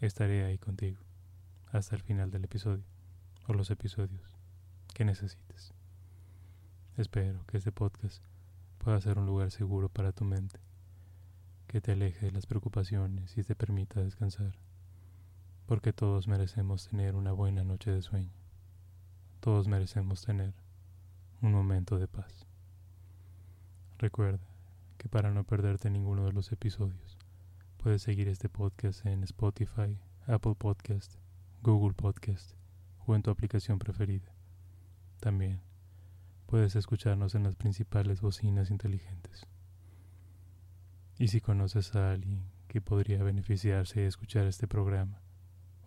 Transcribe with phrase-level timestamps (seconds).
[0.00, 1.00] estaré ahí contigo
[1.72, 2.84] hasta el final del episodio
[3.46, 4.38] o los episodios
[4.94, 5.74] que necesites.
[6.96, 8.22] Espero que este podcast
[8.78, 10.60] pueda ser un lugar seguro para tu mente,
[11.66, 14.54] que te aleje de las preocupaciones y te permita descansar,
[15.66, 18.32] porque todos merecemos tener una buena noche de sueño.
[19.40, 20.54] Todos merecemos tener
[21.42, 22.46] un momento de paz.
[23.98, 24.46] Recuerda
[24.96, 27.17] que para no perderte ninguno de los episodios,
[27.78, 29.96] Puedes seguir este podcast en Spotify,
[30.26, 31.14] Apple Podcast,
[31.62, 32.56] Google Podcast
[33.06, 34.34] o en tu aplicación preferida.
[35.20, 35.60] También
[36.46, 39.46] puedes escucharnos en las principales bocinas inteligentes.
[41.18, 45.22] Y si conoces a alguien que podría beneficiarse de escuchar este programa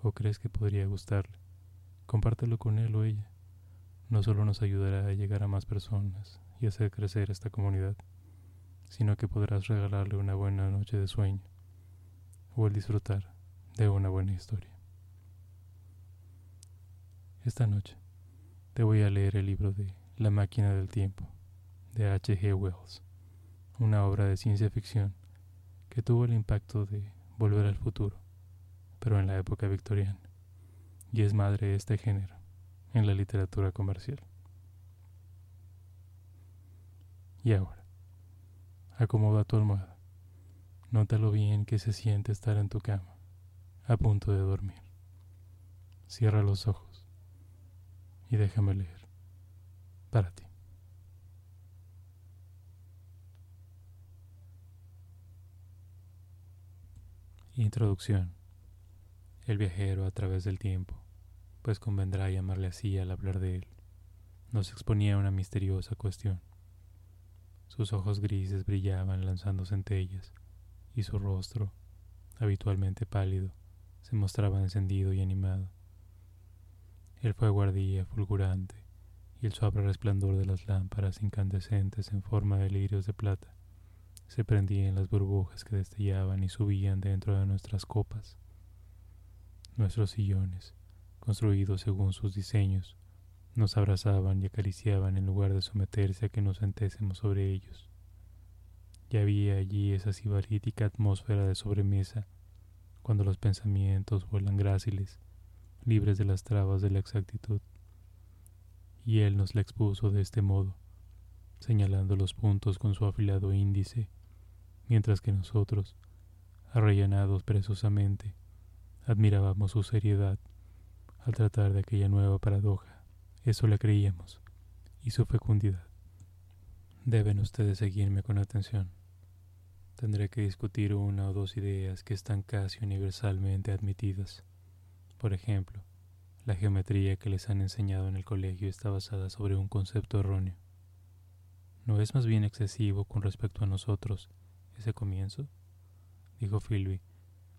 [0.01, 1.38] o crees que podría gustarle,
[2.05, 3.29] compártelo con él o ella.
[4.07, 7.97] No solo nos ayudará a llegar a más personas y hacer crecer esta comunidad,
[8.88, 11.50] sino que podrás regalarle una buena noche de sueño
[12.55, 13.33] o el disfrutar
[13.77, 14.69] de una buena historia.
[17.45, 17.95] Esta noche
[18.73, 21.27] te voy a leer el libro de La máquina del tiempo
[21.94, 22.39] de H.
[22.39, 22.53] G.
[22.53, 23.02] Wells,
[23.79, 25.13] una obra de ciencia ficción
[25.89, 28.17] que tuvo el impacto de Volver al futuro,
[28.99, 30.19] pero en la época victoriana,
[31.11, 32.35] y es madre de este género
[32.94, 34.19] en la literatura comercial.
[37.44, 37.83] Y ahora,
[38.99, 39.97] acomoda tu almohada
[40.92, 43.16] Nota lo bien que se siente estar en tu cama,
[43.86, 44.81] a punto de dormir.
[46.06, 47.06] Cierra los ojos
[48.30, 49.08] y déjame leer
[50.09, 50.44] para ti.
[57.56, 58.34] Introducción.
[59.46, 61.01] El viajero a través del tiempo,
[61.62, 63.68] pues convendrá llamarle así al hablar de él,
[64.51, 66.41] nos exponía una misteriosa cuestión.
[67.69, 70.34] Sus ojos grises brillaban lanzando centellas
[70.96, 71.72] y su rostro,
[72.40, 73.53] habitualmente pálido,
[74.02, 75.69] se mostraba encendido y animado.
[77.22, 78.75] El fuego ardía fulgurante
[79.41, 83.56] y el suave resplandor de las lámparas incandescentes en forma de lirios de plata
[84.31, 88.38] se prendía en las burbujas que destellaban y subían dentro de nuestras copas.
[89.75, 90.74] Nuestros sillones,
[91.19, 92.96] construidos según sus diseños,
[93.56, 97.91] nos abrazaban y acariciaban en lugar de someterse a que nos sentésemos sobre ellos.
[99.11, 102.27] Ya había allí esa sibarítica atmósfera de sobremesa,
[103.01, 105.19] cuando los pensamientos vuelan gráciles,
[105.83, 107.59] libres de las trabas de la exactitud.
[109.03, 110.77] Y él nos la expuso de este modo,
[111.59, 114.07] señalando los puntos con su afilado índice,
[114.88, 115.97] mientras que nosotros,
[116.71, 118.33] arrellanados presosamente,
[119.05, 120.39] admirábamos su seriedad
[121.25, 123.03] al tratar de aquella nueva paradoja.
[123.44, 124.39] Eso le creíamos,
[125.03, 125.83] y su fecundidad.
[127.03, 129.00] Deben ustedes seguirme con atención.
[129.96, 134.44] Tendré que discutir una o dos ideas que están casi universalmente admitidas.
[135.18, 135.84] Por ejemplo,
[136.46, 140.56] la geometría que les han enseñado en el colegio está basada sobre un concepto erróneo.
[141.85, 144.30] ¿No es más bien excesivo con respecto a nosotros
[144.78, 145.47] ese comienzo?
[146.40, 147.00] dijo Philby,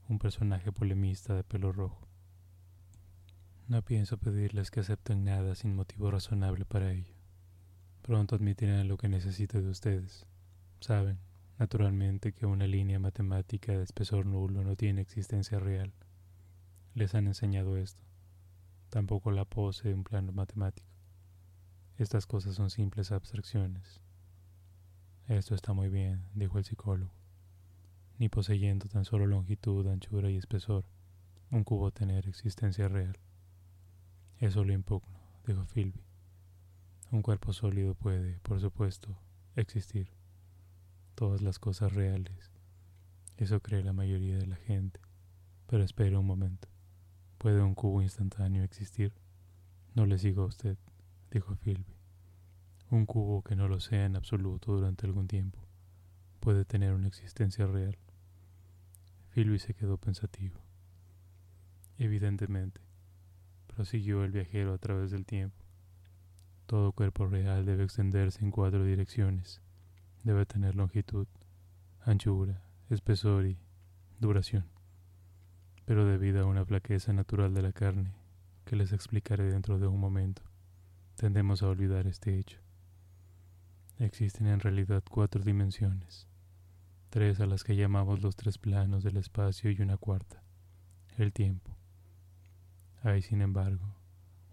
[0.09, 2.09] un personaje polemista de pelo rojo.
[3.69, 7.15] No pienso pedirles que acepten nada sin motivo razonable para ello.
[8.03, 10.26] Pronto admitirán lo que necesito de ustedes.
[10.81, 11.19] Saben,
[11.62, 15.92] Naturalmente que una línea matemática de espesor nulo no tiene existencia real.
[16.92, 18.02] Les han enseñado esto.
[18.90, 20.88] Tampoco la pose de un plano matemático.
[21.98, 24.00] Estas cosas son simples abstracciones.
[25.28, 27.14] Esto está muy bien, dijo el psicólogo.
[28.18, 30.84] Ni poseyendo tan solo longitud, anchura y espesor,
[31.53, 33.20] un cubo tener existencia real.
[34.38, 36.03] Eso lo impugno, dijo Philby.
[37.12, 39.16] Un cuerpo sólido puede, por supuesto,
[39.54, 40.22] existir
[41.14, 42.50] todas las cosas reales.
[43.36, 45.00] Eso cree la mayoría de la gente.
[45.66, 46.68] Pero espere un momento.
[47.38, 49.12] ¿Puede un cubo instantáneo existir?
[49.94, 50.76] No le sigo a usted,
[51.30, 51.97] dijo Philby.
[52.91, 55.59] Un cubo que no lo sea en absoluto durante algún tiempo
[56.42, 57.97] puede tener una existencia real.
[59.32, 60.60] Philby se quedó pensativo.
[61.98, 62.80] Evidentemente,
[63.68, 65.65] prosiguió el viajero a través del tiempo.
[66.66, 69.62] Todo cuerpo real debe extenderse en cuatro direcciones
[70.24, 71.27] debe tener longitud,
[72.04, 73.59] anchura, espesor y
[74.21, 74.66] duración.
[75.84, 78.15] pero debido a una flaqueza natural de la carne,
[78.65, 80.42] que les explicaré dentro de un momento,
[81.16, 82.60] tendemos a olvidar este hecho.
[83.98, 86.28] Existen en realidad cuatro dimensiones,
[87.10, 90.42] tres a las que llamamos los tres planos del espacio y una cuarta,
[91.18, 91.77] el tiempo.
[93.03, 93.84] Hay, sin embargo,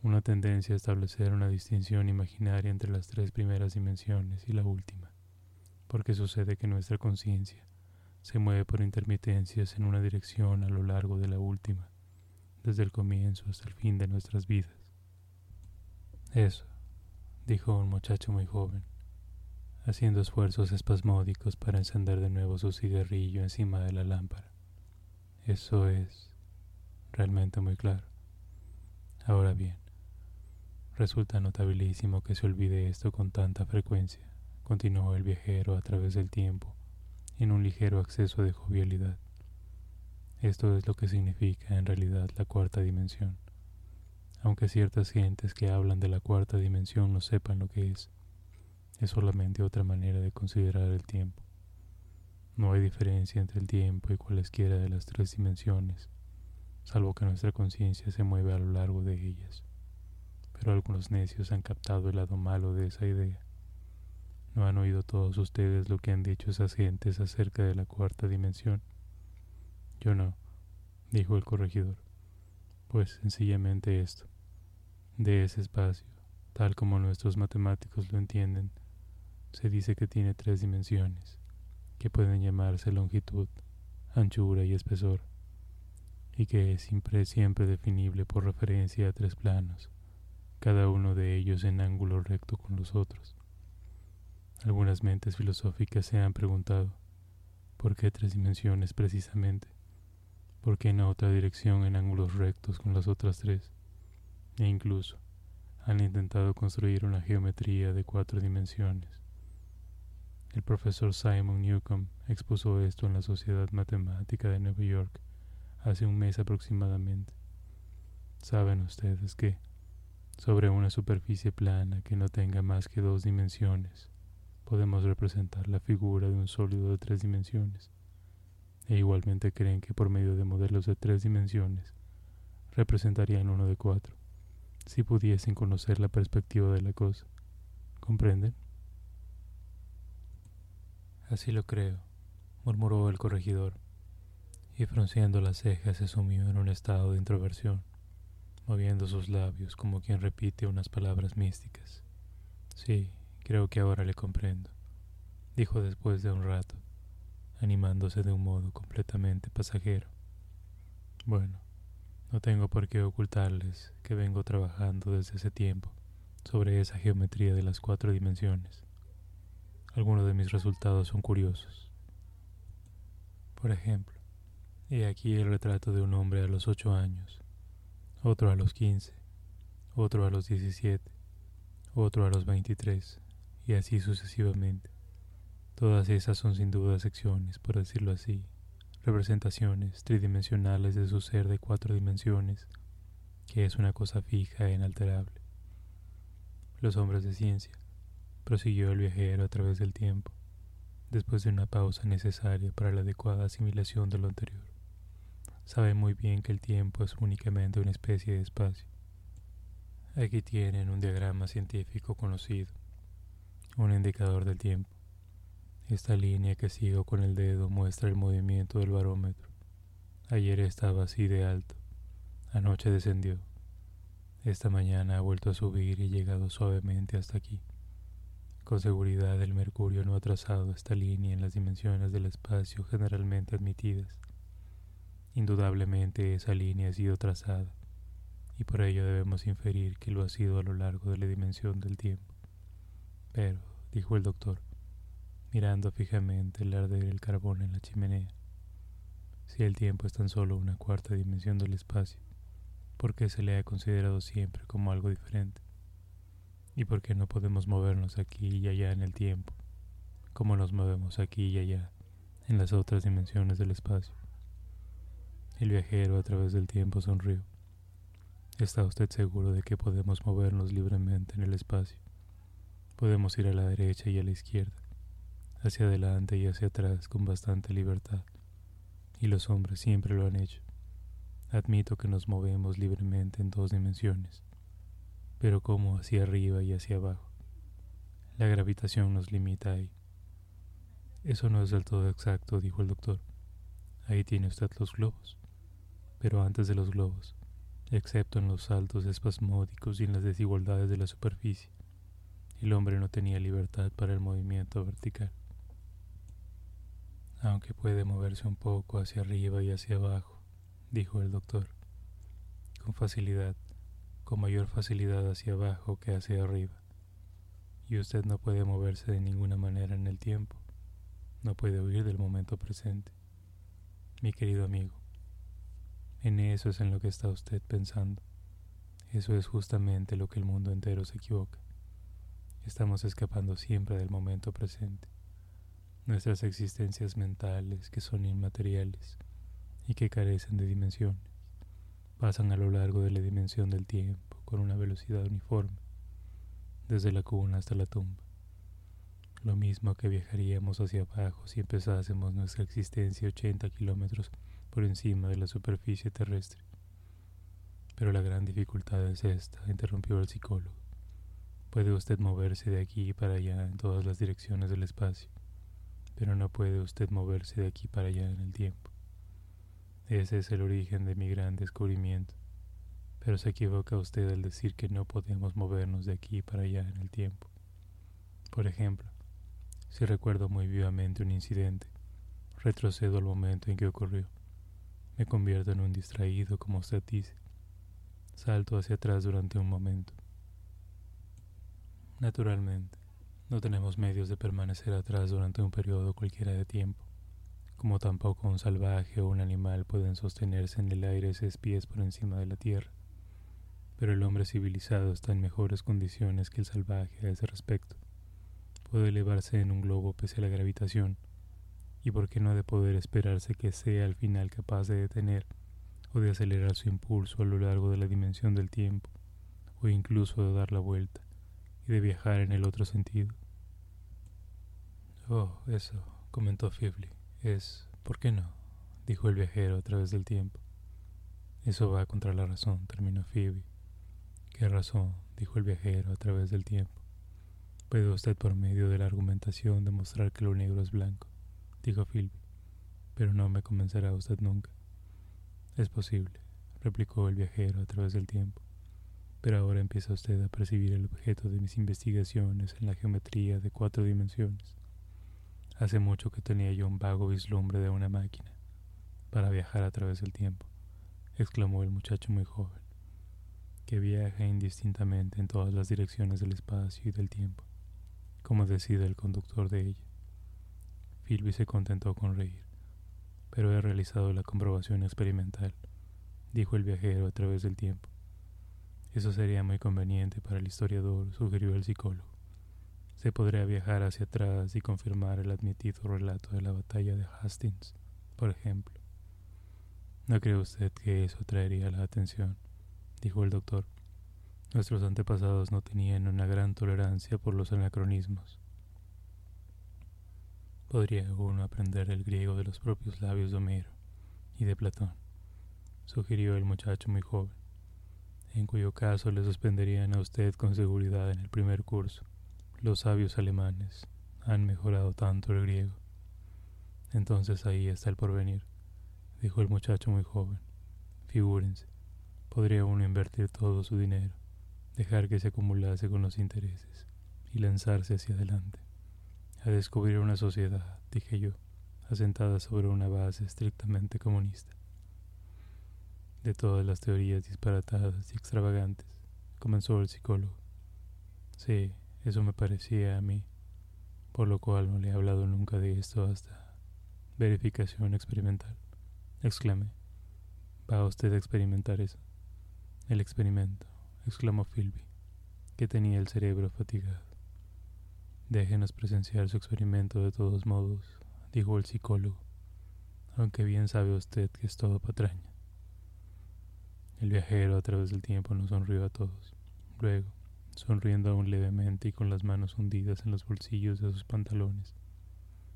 [0.01, 5.08] una tendencia a establecer una distinción imaginaria entre las tres primeras dimensiones y la última,
[5.89, 7.65] porque sucede que nuestra conciencia
[8.21, 11.89] se mueve por intermitencias en una dirección a lo largo de la última,
[12.63, 14.75] desde el comienzo hasta el fin de nuestras vidas.
[16.31, 16.65] Eso,
[17.47, 18.83] dijo un muchacho muy joven,
[19.83, 24.51] haciendo esfuerzos espasmódicos para encender de nuevo su cigarrillo encima de la lámpara.
[25.45, 26.30] Eso es
[27.12, 28.06] realmente muy claro.
[29.25, 29.77] Ahora bien,
[31.00, 34.28] resulta notabilísimo que se olvide esto con tanta frecuencia,
[34.69, 36.75] continuó el viajero a través del tiempo,
[37.39, 39.18] en un ligero acceso de jovialidad.
[40.44, 43.36] Esto es lo que significa en realidad la cuarta dimensión,
[44.44, 48.12] aunque ciertas gentes que hablan de la cuarta dimensión no sepan lo que es.
[49.00, 51.42] Es solamente otra manera de considerar el tiempo.
[52.56, 56.10] No hay diferencia entre el tiempo y cualesquiera de las tres dimensiones,
[56.83, 59.63] salvo que nuestra conciencia se mueve a lo largo de ellas.
[60.54, 63.49] Pero algunos necios han captado el lado malo de esa idea
[64.56, 68.28] ¿No han oído todos ustedes lo que han dicho esas gentes acerca de la cuarta
[68.28, 68.81] dimensión?
[70.01, 70.36] Yo no,
[71.12, 71.98] dijo el corregidor.
[72.88, 74.25] Pues sencillamente esto.
[75.18, 76.07] De ese espacio,
[76.54, 78.72] tal como nuestros matemáticos lo entienden,
[79.51, 81.38] se dice que tiene tres dimensiones,
[81.98, 83.48] que pueden llamarse longitud,
[84.16, 85.22] anchura y espesor,
[86.36, 89.90] y que es siempre, siempre definible por referencia a tres planos,
[90.60, 93.38] cada uno de ellos en ángulo recto con los otros.
[94.65, 96.91] Algunas mentes filosóficas se han preguntado,
[97.77, 99.69] ¿por qué tres dimensiones precisamente?
[100.61, 103.71] ¿Por qué en otra dirección en ángulos rectos con las otras tres?
[104.57, 105.17] E incluso
[105.85, 109.09] han intentado construir una geometría de cuatro dimensiones.
[110.53, 115.21] El profesor Simon Newcomb expuso esto en la Sociedad Matemática de Nueva York
[115.83, 117.31] hace un mes aproximadamente.
[118.41, 119.57] Saben ustedes que,
[120.38, 124.09] sobre una superficie plana que no tenga más que dos dimensiones,
[124.69, 127.89] podemos representar la figura de un sólido de tres dimensiones,
[128.88, 131.95] e igualmente creen que por medio de modelos de tres dimensiones
[132.74, 134.16] representarían uno de cuatro,
[134.86, 137.25] si pudiesen conocer la perspectiva de la cosa.
[138.00, 138.54] ¿Comprenden?
[141.31, 141.98] Así lo creo,
[142.63, 143.74] murmuró el corregidor,
[144.77, 147.81] y frunciendo las cejas se sumió en un estado de introversión,
[148.68, 152.04] moviendo sus labios como quien repite unas palabras místicas.
[152.75, 153.12] Sí,
[153.50, 154.69] Creo que ahora le comprendo,
[155.56, 156.75] dijo después de un rato,
[157.60, 160.07] animándose de un modo completamente pasajero.
[161.25, 161.60] Bueno,
[162.31, 165.92] no tengo por qué ocultarles que vengo trabajando desde ese tiempo
[166.44, 168.84] sobre esa geometría de las cuatro dimensiones.
[169.96, 171.90] Algunos de mis resultados son curiosos.
[173.60, 174.16] Por ejemplo,
[174.92, 177.42] he aquí el retrato de un hombre a los ocho años,
[178.22, 179.16] otro a los quince,
[179.96, 181.12] otro a los diecisiete,
[181.96, 183.19] otro a los veintitrés,
[183.69, 184.89] y así sucesivamente.
[185.75, 188.44] Todas esas son sin duda secciones, por decirlo así,
[189.04, 192.66] representaciones tridimensionales de su ser de cuatro dimensiones,
[193.46, 195.39] que es una cosa fija e inalterable.
[196.82, 197.72] Los hombres de ciencia,
[198.43, 200.32] prosiguió el viajero a través del tiempo,
[201.12, 204.63] después de una pausa necesaria para la adecuada asimilación de lo anterior.
[205.65, 208.88] Saben muy bien que el tiempo es únicamente una especie de espacio.
[210.15, 212.78] Aquí tienen un diagrama científico conocido
[213.83, 214.89] un indicador del tiempo.
[215.88, 219.48] Esta línea que sigo con el dedo muestra el movimiento del barómetro.
[220.27, 221.75] Ayer estaba así de alto.
[222.51, 223.39] Anoche descendió.
[224.43, 227.62] Esta mañana ha vuelto a subir y ha llegado suavemente hasta aquí.
[228.65, 233.55] Con seguridad el mercurio no ha trazado esta línea en las dimensiones del espacio generalmente
[233.55, 234.19] admitidas.
[235.36, 237.71] Indudablemente esa línea ha sido trazada,
[238.57, 241.79] y por ello debemos inferir que lo ha sido a lo largo de la dimensión
[241.79, 242.36] del tiempo.
[243.31, 244.62] Pero, dijo el doctor,
[245.51, 248.27] mirando fijamente el arder del carbón en la chimenea,
[249.48, 252.19] si el tiempo es tan solo una cuarta dimensión del espacio,
[252.98, 255.62] ¿por qué se le ha considerado siempre como algo diferente?
[256.75, 259.53] ¿Y por qué no podemos movernos aquí y allá en el tiempo,
[260.34, 261.91] como nos movemos aquí y allá
[262.48, 264.13] en las otras dimensiones del espacio?
[265.60, 267.43] El viajero a través del tiempo sonrió.
[268.60, 271.98] ¿Está usted seguro de que podemos movernos libremente en el espacio?
[273.00, 274.75] Podemos ir a la derecha y a la izquierda,
[275.62, 278.25] hacia adelante y hacia atrás con bastante libertad.
[279.22, 280.62] Y los hombres siempre lo han hecho.
[281.50, 284.44] Admito que nos movemos libremente en dos dimensiones,
[285.38, 287.32] pero como hacia arriba y hacia abajo.
[288.38, 289.89] La gravitación nos limita ahí.
[291.24, 293.22] Eso no es del todo exacto, dijo el doctor.
[294.08, 295.38] Ahí tiene usted los globos.
[296.18, 297.34] Pero antes de los globos,
[297.91, 301.78] excepto en los saltos espasmódicos y en las desigualdades de la superficie,
[302.62, 305.32] el hombre no tenía libertad para el movimiento vertical.
[307.42, 310.42] Aunque puede moverse un poco hacia arriba y hacia abajo,
[310.92, 311.70] dijo el doctor,
[312.84, 313.56] con facilidad,
[314.25, 316.75] con mayor facilidad hacia abajo que hacia arriba.
[317.88, 320.58] Y usted no puede moverse de ninguna manera en el tiempo,
[321.44, 323.13] no puede huir del momento presente.
[324.22, 324.94] Mi querido amigo,
[326.24, 328.22] en eso es en lo que está usted pensando.
[329.13, 331.58] Eso es justamente lo que el mundo entero se equivoca.
[332.66, 335.08] Estamos escapando siempre del momento presente.
[336.06, 339.18] Nuestras existencias mentales, que son inmateriales
[339.88, 341.22] y que carecen de dimensiones,
[342.20, 345.80] pasan a lo largo de la dimensión del tiempo con una velocidad uniforme,
[346.88, 348.22] desde la cuna hasta la tumba.
[349.44, 354.32] Lo mismo que viajaríamos hacia abajo si empezásemos nuestra existencia 80 kilómetros
[354.70, 356.62] por encima de la superficie terrestre.
[357.96, 360.88] Pero la gran dificultad es esta, interrumpió el psicólogo.
[361.69, 365.29] Puede usted moverse de aquí para allá en todas las direcciones del espacio,
[366.15, 368.89] pero no puede usted moverse de aquí para allá en el tiempo.
[370.07, 372.33] Ese es el origen de mi gran descubrimiento,
[373.19, 376.97] pero se equivoca usted al decir que no podemos movernos de aquí para allá en
[376.97, 377.47] el tiempo.
[378.49, 379.07] Por ejemplo,
[379.89, 381.85] si recuerdo muy vivamente un incidente,
[382.63, 384.25] retrocedo al momento en que ocurrió.
[385.17, 387.35] Me convierto en un distraído, como usted dice.
[388.33, 390.13] Salto hacia atrás durante un momento.
[392.19, 392.99] Naturalmente,
[393.49, 397.05] no tenemos medios de permanecer atrás durante un periodo cualquiera de tiempo,
[397.77, 402.01] como tampoco un salvaje o un animal pueden sostenerse en el aire seis pies por
[402.01, 402.91] encima de la tierra.
[403.95, 407.95] Pero el hombre civilizado está en mejores condiciones que el salvaje a ese respecto.
[408.91, 411.15] Puede elevarse en un globo pese a la gravitación,
[412.03, 415.45] y por qué no de poder esperarse que sea al final capaz de detener
[416.13, 419.09] o de acelerar su impulso a lo largo de la dimensión del tiempo,
[419.81, 421.21] o incluso de dar la vuelta
[421.89, 423.34] de viajar en el otro sentido.
[425.27, 425.96] Oh, eso,
[426.29, 427.10] comentó Fibli,
[427.41, 428.48] es, ¿por qué no?
[429.08, 430.60] dijo el viajero a través del tiempo.
[431.65, 433.63] Eso va contra la razón, terminó Phoebe.
[434.51, 435.15] ¿Qué razón?
[435.36, 436.93] dijo el viajero a través del tiempo.
[437.89, 441.27] Puede usted por medio de la argumentación demostrar que lo negro es blanco,
[441.81, 442.39] dijo Philby,
[443.15, 444.69] pero no me convencerá usted nunca.
[445.75, 446.39] Es posible,
[446.81, 448.62] replicó el viajero a través del tiempo,
[449.41, 453.72] pero ahora empieza usted a percibir el objeto de mis investigaciones en la geometría de
[453.72, 454.75] cuatro dimensiones.
[455.77, 458.51] Hace mucho que tenía yo un vago vislumbre de una máquina
[459.29, 460.65] para viajar a través del tiempo,
[461.38, 462.81] exclamó el muchacho muy joven,
[463.86, 467.63] que viaja indistintamente en todas las direcciones del espacio y del tiempo
[468.50, 470.03] como decide el conductor de ella.
[471.25, 472.63] Philby se contentó con reír.
[473.51, 475.74] Pero he realizado la comprobación experimental,
[476.51, 478.10] dijo el viajero a través del tiempo.
[479.13, 482.28] Eso sería muy conveniente para el historiador, sugirió el psicólogo.
[483.16, 487.96] Se podría viajar hacia atrás y confirmar el admitido relato de la batalla de Hastings,
[488.36, 488.96] por ejemplo.
[490.28, 492.56] ¿No cree usted que eso traería la atención?
[493.22, 493.86] dijo el doctor.
[494.74, 498.60] Nuestros antepasados no tenían una gran tolerancia por los anacronismos.
[500.88, 503.89] Podría uno aprender el griego de los propios labios de Homero
[504.60, 505.13] y de Platón,
[506.06, 507.54] sugirió el muchacho muy joven,
[508.56, 512.25] en cuyo caso le suspenderían a usted con seguridad en el primer curso.
[512.82, 514.08] Los sabios alemanes
[514.41, 515.96] han mejorado tanto el griego.
[517.13, 518.63] Entonces ahí está el porvenir,
[519.41, 520.60] dijo el muchacho muy joven.
[521.27, 521.88] Figúrense,
[522.50, 524.39] podría uno invertir todo su dinero
[525.00, 527.08] dejar que se acumulase con los intereses
[527.53, 528.79] y lanzarse hacia adelante,
[529.63, 531.51] a descubrir una sociedad, dije yo,
[532.10, 534.75] asentada sobre una base estrictamente comunista.
[536.43, 539.05] De todas las teorías disparatadas y extravagantes,
[539.60, 540.55] comenzó el psicólogo.
[541.58, 541.93] Sí,
[542.24, 543.43] eso me parecía a mí,
[544.31, 546.75] por lo cual no le he hablado nunca de esto hasta
[547.38, 548.74] verificación experimental.
[549.43, 549.91] Exclamé.
[550.89, 552.19] ¿Va usted a experimentar eso?
[553.10, 553.86] El experimento
[554.25, 555.03] exclamó Philby,
[555.75, 557.19] que tenía el cerebro fatigado.
[558.48, 561.01] Déjenos presenciar su experimento de todos modos,
[561.51, 562.38] dijo el psicólogo,
[563.36, 565.49] aunque bien sabe usted que es todo patraña.
[567.21, 569.53] El viajero a través del tiempo nos sonrió a todos.
[569.99, 570.25] Luego,
[570.75, 574.95] sonriendo aún levemente y con las manos hundidas en los bolsillos de sus pantalones,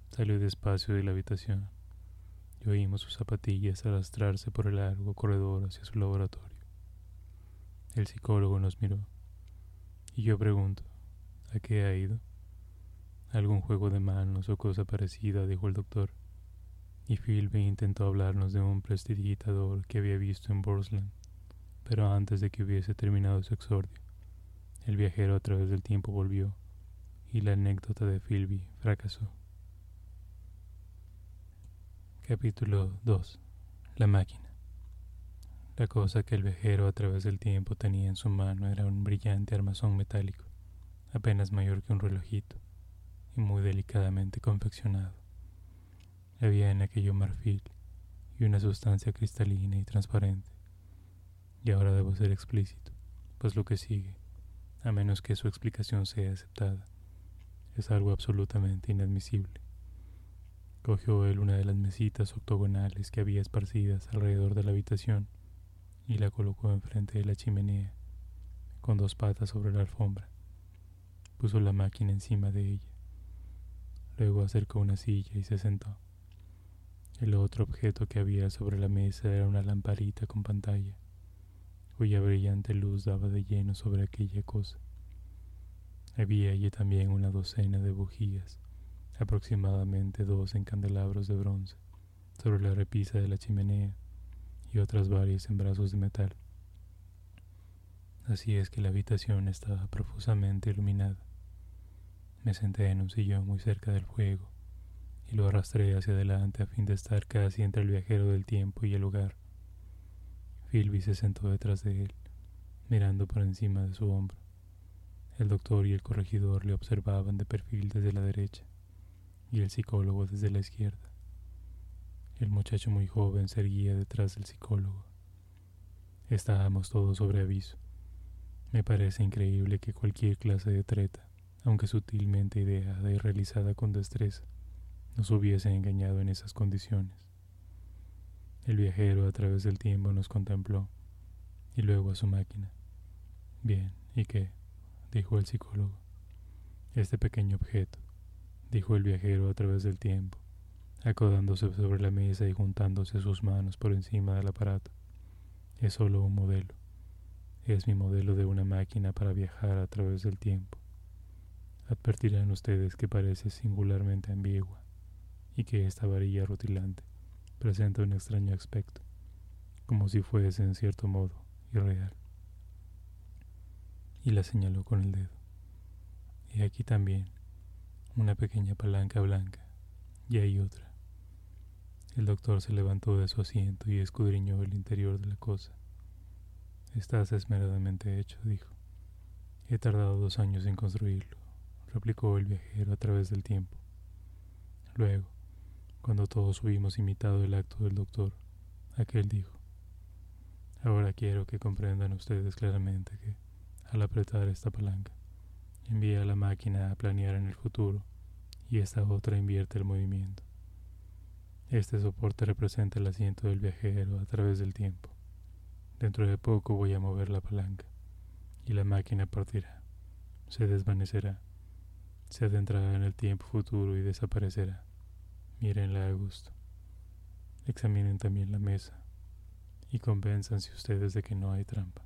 [0.09, 1.67] salió despacio de la habitación
[2.65, 6.47] y oímos sus zapatillas arrastrarse por el largo corredor hacia su laboratorio.
[7.95, 8.99] El psicólogo nos miró
[10.15, 10.83] y yo pregunto,
[11.53, 12.19] ¿a qué ha ido?
[13.31, 16.11] Algún juego de manos o cosa parecida, dijo el doctor.
[17.07, 21.11] Y Philby intentó hablarnos de un prestidigitador que había visto en Borsland,
[21.83, 24.01] pero antes de que hubiese terminado su exordio,
[24.85, 26.55] el viajero a través del tiempo volvió
[27.31, 29.27] y la anécdota de Philby fracasó.
[32.21, 33.39] Capítulo 2.
[33.97, 34.49] La máquina.
[35.75, 39.03] La cosa que el viajero a través del tiempo tenía en su mano era un
[39.03, 40.45] brillante armazón metálico,
[41.11, 42.55] apenas mayor que un relojito,
[43.35, 45.13] y muy delicadamente confeccionado.
[46.39, 47.63] Había en aquello marfil
[48.39, 50.52] y una sustancia cristalina y transparente.
[51.63, 52.91] Y ahora debo ser explícito,
[53.37, 54.17] pues lo que sigue,
[54.83, 56.87] a menos que su explicación sea aceptada,
[57.77, 59.61] es algo absolutamente inadmisible.
[60.81, 65.29] Cogió él una de las mesitas octogonales que había esparcidas alrededor de la habitación
[66.05, 67.93] y la colocó enfrente de la chimenea,
[68.81, 70.27] con dos patas sobre la alfombra.
[71.37, 72.89] Puso la máquina encima de ella.
[74.17, 75.95] Luego acercó una silla y se sentó.
[77.21, 80.97] El otro objeto que había sobre la mesa era una lamparita con pantalla,
[81.97, 84.77] cuya brillante luz daba de lleno sobre aquella cosa.
[86.15, 88.59] Había allí también una docena de bujías
[89.19, 91.75] aproximadamente dos en candelabros de bronce
[92.41, 93.93] sobre la repisa de la chimenea
[94.71, 96.35] y otras varias en brazos de metal.
[98.25, 101.17] Así es que la habitación estaba profusamente iluminada.
[102.43, 104.49] Me senté en un sillón muy cerca del fuego
[105.31, 108.85] y lo arrastré hacia adelante a fin de estar casi entre el viajero del tiempo
[108.85, 109.35] y el lugar.
[110.73, 112.15] Philby se sentó detrás de él,
[112.89, 114.35] mirando por encima de su hombro.
[115.37, 118.63] El doctor y el corregidor le observaban de perfil desde la derecha
[119.51, 121.11] y el psicólogo desde la izquierda.
[122.39, 125.05] El muchacho muy joven se erguía detrás del psicólogo.
[126.31, 127.77] Estábamos todos sobre aviso.
[128.71, 131.29] Me parece increíble que cualquier clase de treta,
[131.65, 134.41] aunque sutilmente ideada y realizada con destreza,
[135.17, 137.13] nos hubiese engañado en esas condiciones.
[138.65, 140.87] El viajero a través del tiempo nos contempló
[141.75, 142.71] y luego a su máquina.
[143.61, 144.51] Bien, ¿y qué?
[145.11, 145.91] dijo el psicólogo.
[146.95, 147.99] Este pequeño objeto,
[148.71, 150.37] dijo el viajero a través del tiempo,
[151.03, 154.91] acodándose sobre la mesa y juntándose sus manos por encima del aparato.
[155.81, 156.73] Es solo un modelo.
[157.65, 160.77] Es mi modelo de una máquina para viajar a través del tiempo.
[161.89, 164.79] Advertirán ustedes que parece singularmente ambigua
[165.57, 167.03] y que esta varilla rutilante
[167.63, 168.99] presenta un extraño aspecto,
[169.85, 171.31] como si fuese en cierto modo
[171.71, 172.13] irreal.
[174.25, 175.29] Y la señaló con el dedo.
[176.53, 177.29] Y aquí también
[178.17, 179.65] una pequeña palanca blanca,
[180.27, 180.91] y hay otra.
[182.17, 185.71] El doctor se levantó de su asiento y escudriñó el interior de la cosa.
[186.95, 188.67] Estás esmeradamente hecho, dijo.
[189.69, 191.37] He tardado dos años en construirlo,
[191.93, 193.77] replicó el viajero a través del tiempo.
[194.95, 195.32] Luego,
[196.03, 198.33] cuando todos hubimos imitado el acto del doctor,
[198.97, 199.57] aquel dijo,
[200.83, 203.37] Ahora quiero que comprendan ustedes claramente que,
[203.89, 205.13] al apretar esta palanca,
[205.89, 208.03] envía a la máquina a planear en el futuro
[208.69, 210.43] y esta otra invierte el movimiento.
[211.69, 215.09] Este soporte representa el asiento del viajero a través del tiempo.
[215.99, 217.85] Dentro de poco voy a mover la palanca
[218.65, 219.81] y la máquina partirá,
[220.49, 221.39] se desvanecerá,
[222.29, 224.82] se adentrará en el tiempo futuro y desaparecerá.
[225.63, 226.51] Mírenla a gusto.
[227.67, 228.99] Examinen también la mesa
[229.89, 232.01] y convénzanse ustedes de que no hay trampa.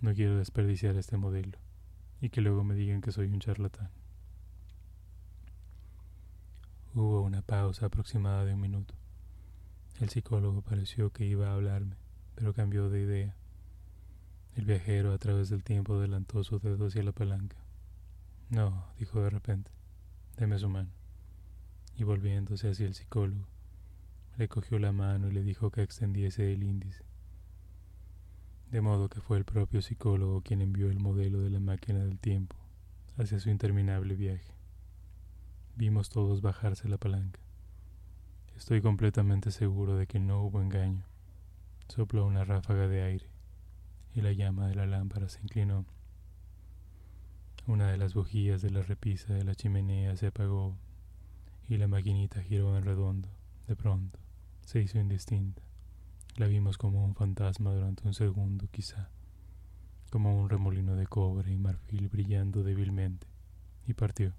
[0.00, 1.58] No quiero desperdiciar este modelo
[2.20, 3.90] y que luego me digan que soy un charlatán.
[6.94, 8.94] Hubo una pausa aproximada de un minuto.
[9.98, 11.96] El psicólogo pareció que iba a hablarme,
[12.36, 13.34] pero cambió de idea.
[14.54, 17.56] El viajero a través del tiempo adelantó su dedo hacia la palanca.
[18.50, 19.72] No, dijo de repente,
[20.36, 20.97] deme su mano.
[21.98, 23.46] Y volviéndose hacia el psicólogo,
[24.38, 27.04] le cogió la mano y le dijo que extendiese el índice
[28.70, 32.18] de modo que fue el propio psicólogo quien envió el modelo de la máquina del
[32.18, 32.56] tiempo
[33.16, 34.54] hacia su interminable viaje.
[35.74, 37.40] Vimos todos bajarse la palanca.
[38.56, 41.04] Estoy completamente seguro de que no hubo engaño.
[41.88, 43.26] Sopló una ráfaga de aire
[44.14, 45.86] y la llama de la lámpara se inclinó.
[47.66, 50.76] Una de las bujías de la repisa de la chimenea se apagó
[51.68, 53.28] y la maquinita giró en redondo.
[53.66, 54.18] De pronto
[54.64, 55.62] se hizo indistinta.
[56.36, 59.10] La vimos como un fantasma durante un segundo, quizá,
[60.10, 63.26] como un remolino de cobre y marfil brillando débilmente,
[63.86, 64.32] y partió.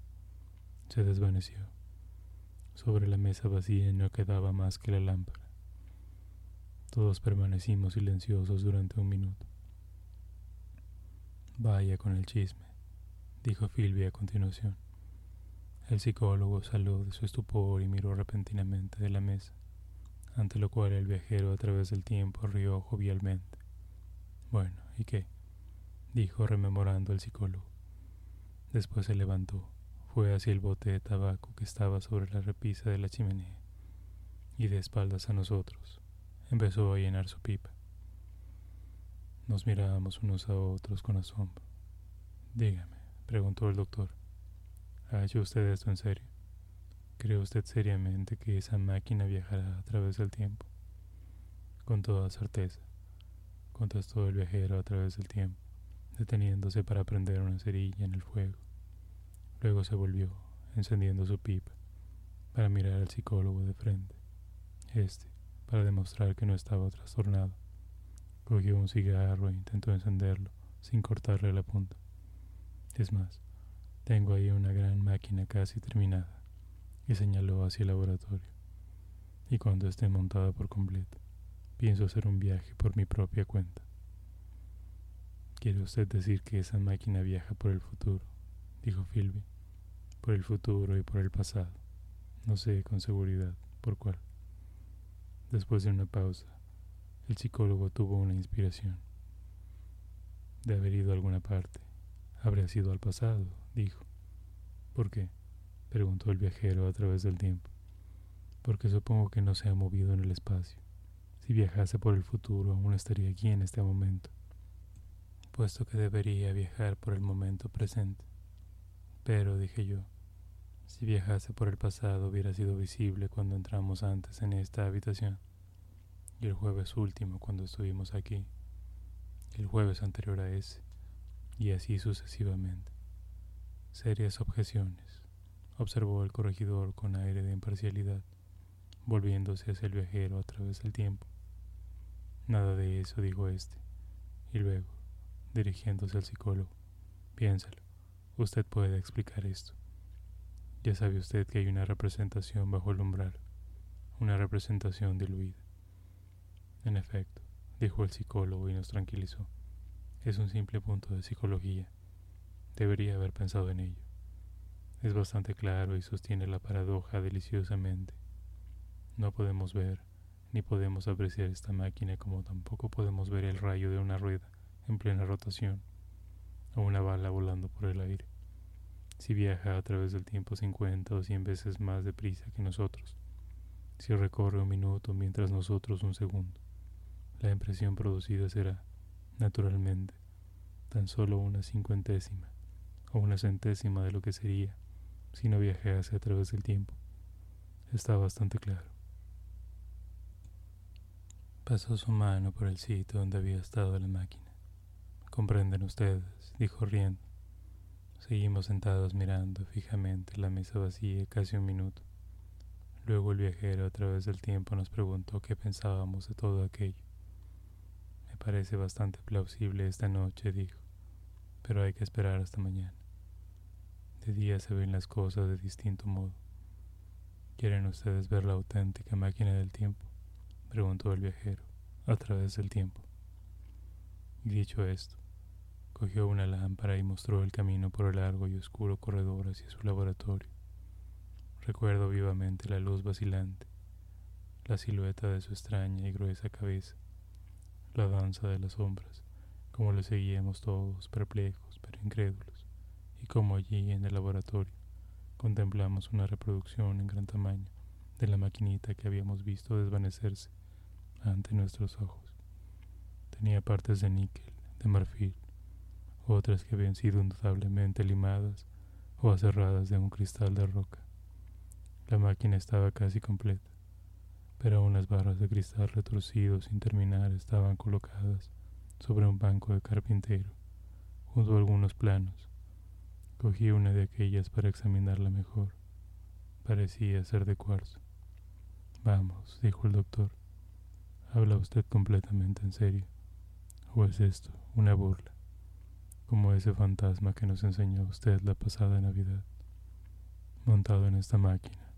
[0.88, 1.58] Se desvaneció.
[2.74, 5.40] Sobre la mesa vacía no quedaba más que la lámpara.
[6.90, 9.46] Todos permanecimos silenciosos durante un minuto.
[11.58, 12.66] Vaya con el chisme,
[13.44, 14.76] dijo Philby a continuación.
[15.90, 19.52] El psicólogo salió de su estupor y miró repentinamente de la mesa,
[20.36, 23.58] ante lo cual el viajero a través del tiempo rió jovialmente.
[24.52, 25.26] Bueno, ¿y qué?
[26.14, 27.64] dijo rememorando el psicólogo.
[28.72, 29.68] Después se levantó,
[30.14, 33.58] fue hacia el bote de tabaco que estaba sobre la repisa de la chimenea,
[34.58, 36.00] y de espaldas a nosotros,
[36.52, 37.70] empezó a llenar su pipa.
[39.48, 41.64] Nos mirábamos unos a otros con asombro.
[42.54, 44.19] Dígame, preguntó el doctor,
[45.10, 46.24] ¿ha hecho usted esto en serio?
[47.18, 50.66] ¿Cree usted seriamente que esa máquina viajará a través del tiempo?
[51.84, 52.80] Con toda certeza,
[53.72, 55.60] contestó el viajero a través del tiempo,
[56.18, 58.58] deteniéndose para prender una cerilla en el fuego.
[59.60, 60.30] Luego se volvió,
[60.76, 61.72] encendiendo su pipa,
[62.52, 64.14] para mirar al psicólogo de frente.
[64.94, 65.26] Este,
[65.66, 67.52] para demostrar que no estaba trastornado,
[68.50, 71.94] Cogió un cigarro e intentó encenderlo sin cortarle la punta.
[72.96, 73.38] Es más,
[74.04, 76.40] tengo ahí una gran máquina casi terminada,
[77.06, 78.48] y señaló hacia el laboratorio.
[79.48, 81.18] Y cuando esté montada por completo,
[81.76, 83.82] pienso hacer un viaje por mi propia cuenta.
[85.60, 88.22] ¿Quiere usted decir que esa máquina viaja por el futuro?
[88.82, 89.42] dijo Philby.
[90.20, 91.70] Por el futuro y por el pasado.
[92.46, 94.16] No sé con seguridad por cuál.
[95.50, 96.46] Después de una pausa,
[97.28, 98.98] el psicólogo tuvo una inspiración.
[100.64, 101.80] De haber ido a alguna parte.
[102.42, 104.06] Habría sido al pasado, dijo.
[104.94, 105.28] ¿Por qué?
[105.88, 107.70] preguntó el viajero a través del tiempo.
[108.62, 110.80] Porque supongo que no se ha movido en el espacio.
[111.40, 114.30] Si viajase por el futuro, aún estaría aquí en este momento,
[115.52, 118.24] puesto que debería viajar por el momento presente.
[119.24, 120.04] Pero, dije yo,
[120.86, 125.38] si viajase por el pasado hubiera sido visible cuando entramos antes en esta habitación
[126.40, 128.44] y el jueves último cuando estuvimos aquí,
[129.54, 130.82] el jueves anterior a ese,
[131.58, 132.99] y así sucesivamente.
[133.92, 135.22] Serias objeciones,
[135.76, 138.22] observó el corregidor con aire de imparcialidad,
[139.04, 141.26] volviéndose hacia el viajero a través del tiempo.
[142.46, 143.76] Nada de eso, dijo éste,
[144.52, 144.88] y luego,
[145.54, 146.70] dirigiéndose al psicólogo,
[147.34, 147.82] piénsalo,
[148.36, 149.72] usted puede explicar esto.
[150.82, 153.34] Ya sabe usted que hay una representación bajo el umbral,
[154.18, 155.58] una representación diluida.
[156.84, 157.42] En efecto,
[157.80, 159.46] dijo el psicólogo y nos tranquilizó.
[160.24, 161.88] Es un simple punto de psicología.
[162.76, 164.02] Debería haber pensado en ello.
[165.02, 168.14] Es bastante claro y sostiene la paradoja deliciosamente.
[169.16, 170.02] No podemos ver
[170.52, 174.50] ni podemos apreciar esta máquina como tampoco podemos ver el rayo de una rueda
[174.88, 175.80] en plena rotación
[176.74, 178.26] o una bala volando por el aire.
[179.18, 183.16] Si viaja a través del tiempo 50 o 100 veces más deprisa que nosotros,
[183.98, 186.58] si recorre un minuto mientras nosotros un segundo,
[187.40, 188.82] la impresión producida será,
[189.38, 190.14] naturalmente,
[190.88, 192.49] tan solo una cincuentésima
[193.12, 194.74] o una centésima de lo que sería
[195.32, 196.94] si no viajase a través del tiempo.
[197.92, 198.86] Está bastante claro.
[201.64, 204.52] Pasó su mano por el sitio donde había estado la máquina.
[205.30, 206.24] Comprenden ustedes,
[206.58, 207.20] dijo riendo.
[208.18, 212.02] Seguimos sentados mirando fijamente la mesa vacía casi un minuto.
[213.06, 217.10] Luego el viajero a través del tiempo nos preguntó qué pensábamos de todo aquello
[218.44, 220.78] parece bastante plausible esta noche, dijo,
[221.62, 222.99] pero hay que esperar hasta mañana.
[224.26, 226.32] De día se ven las cosas de distinto modo.
[227.56, 230.04] ¿Quieren ustedes ver la auténtica máquina del tiempo?
[230.68, 231.62] preguntó el viajero,
[232.06, 233.00] a través del tiempo.
[234.44, 235.16] Y dicho esto,
[235.94, 239.82] cogió una lámpara y mostró el camino por el largo y oscuro corredor hacia su
[239.84, 240.48] laboratorio.
[241.62, 243.66] Recuerdo vivamente la luz vacilante,
[244.66, 246.94] la silueta de su extraña y gruesa cabeza,
[247.94, 249.22] la danza de las sombras,
[249.72, 252.59] como le seguíamos todos perplejos pero incrédulos,
[253.22, 254.72] y como allí en el laboratorio
[255.36, 257.70] contemplamos una reproducción en gran tamaño
[258.18, 260.50] de la maquinita que habíamos visto desvanecerse
[261.22, 262.24] ante nuestros ojos.
[263.30, 265.34] Tenía partes de níquel, de marfil,
[266.26, 268.66] otras que habían sido indudablemente limadas
[269.22, 271.00] o aserradas de un cristal de roca.
[272.08, 273.70] La máquina estaba casi completa
[274.60, 278.50] pero unas barras de cristal retorcido sin terminar estaban colocadas
[278.98, 280.50] sobre un banco de carpintero,
[281.28, 282.49] junto a algunos planos.
[283.40, 285.72] Cogí una de aquellas para examinarla mejor.
[286.62, 287.98] Parecía ser de cuarzo.
[289.02, 290.30] Vamos, dijo el doctor.
[291.32, 293.06] ¿Habla usted completamente en serio?
[293.94, 295.32] ¿O es esto una burla?
[296.26, 299.42] Como ese fantasma que nos enseñó usted la pasada Navidad,
[300.66, 301.90] montado en esta máquina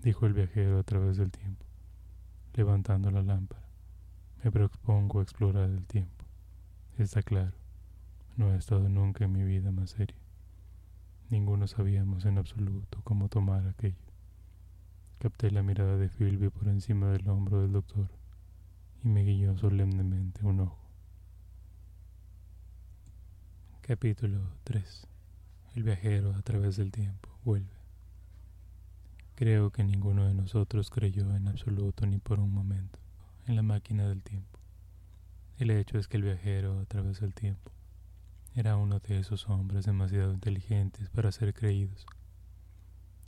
[0.00, 1.66] dijo el viajero a través del tiempo,
[2.54, 3.66] levantando la lámpara.
[4.44, 6.24] Me propongo explorar el tiempo.
[6.98, 7.56] Está claro,
[8.36, 10.27] no he estado nunca en mi vida más seria.
[11.30, 14.00] Ninguno sabíamos en absoluto cómo tomar aquello.
[15.18, 18.08] Capté la mirada de Philby por encima del hombro del doctor
[19.04, 20.78] y me guió solemnemente un ojo.
[23.82, 25.06] Capítulo 3
[25.74, 27.76] El viajero a través del tiempo vuelve.
[29.34, 32.98] Creo que ninguno de nosotros creyó en absoluto ni por un momento
[33.46, 34.58] en la máquina del tiempo.
[35.58, 37.70] El hecho es que el viajero a través del tiempo
[38.54, 42.06] era uno de esos hombres demasiado inteligentes para ser creídos.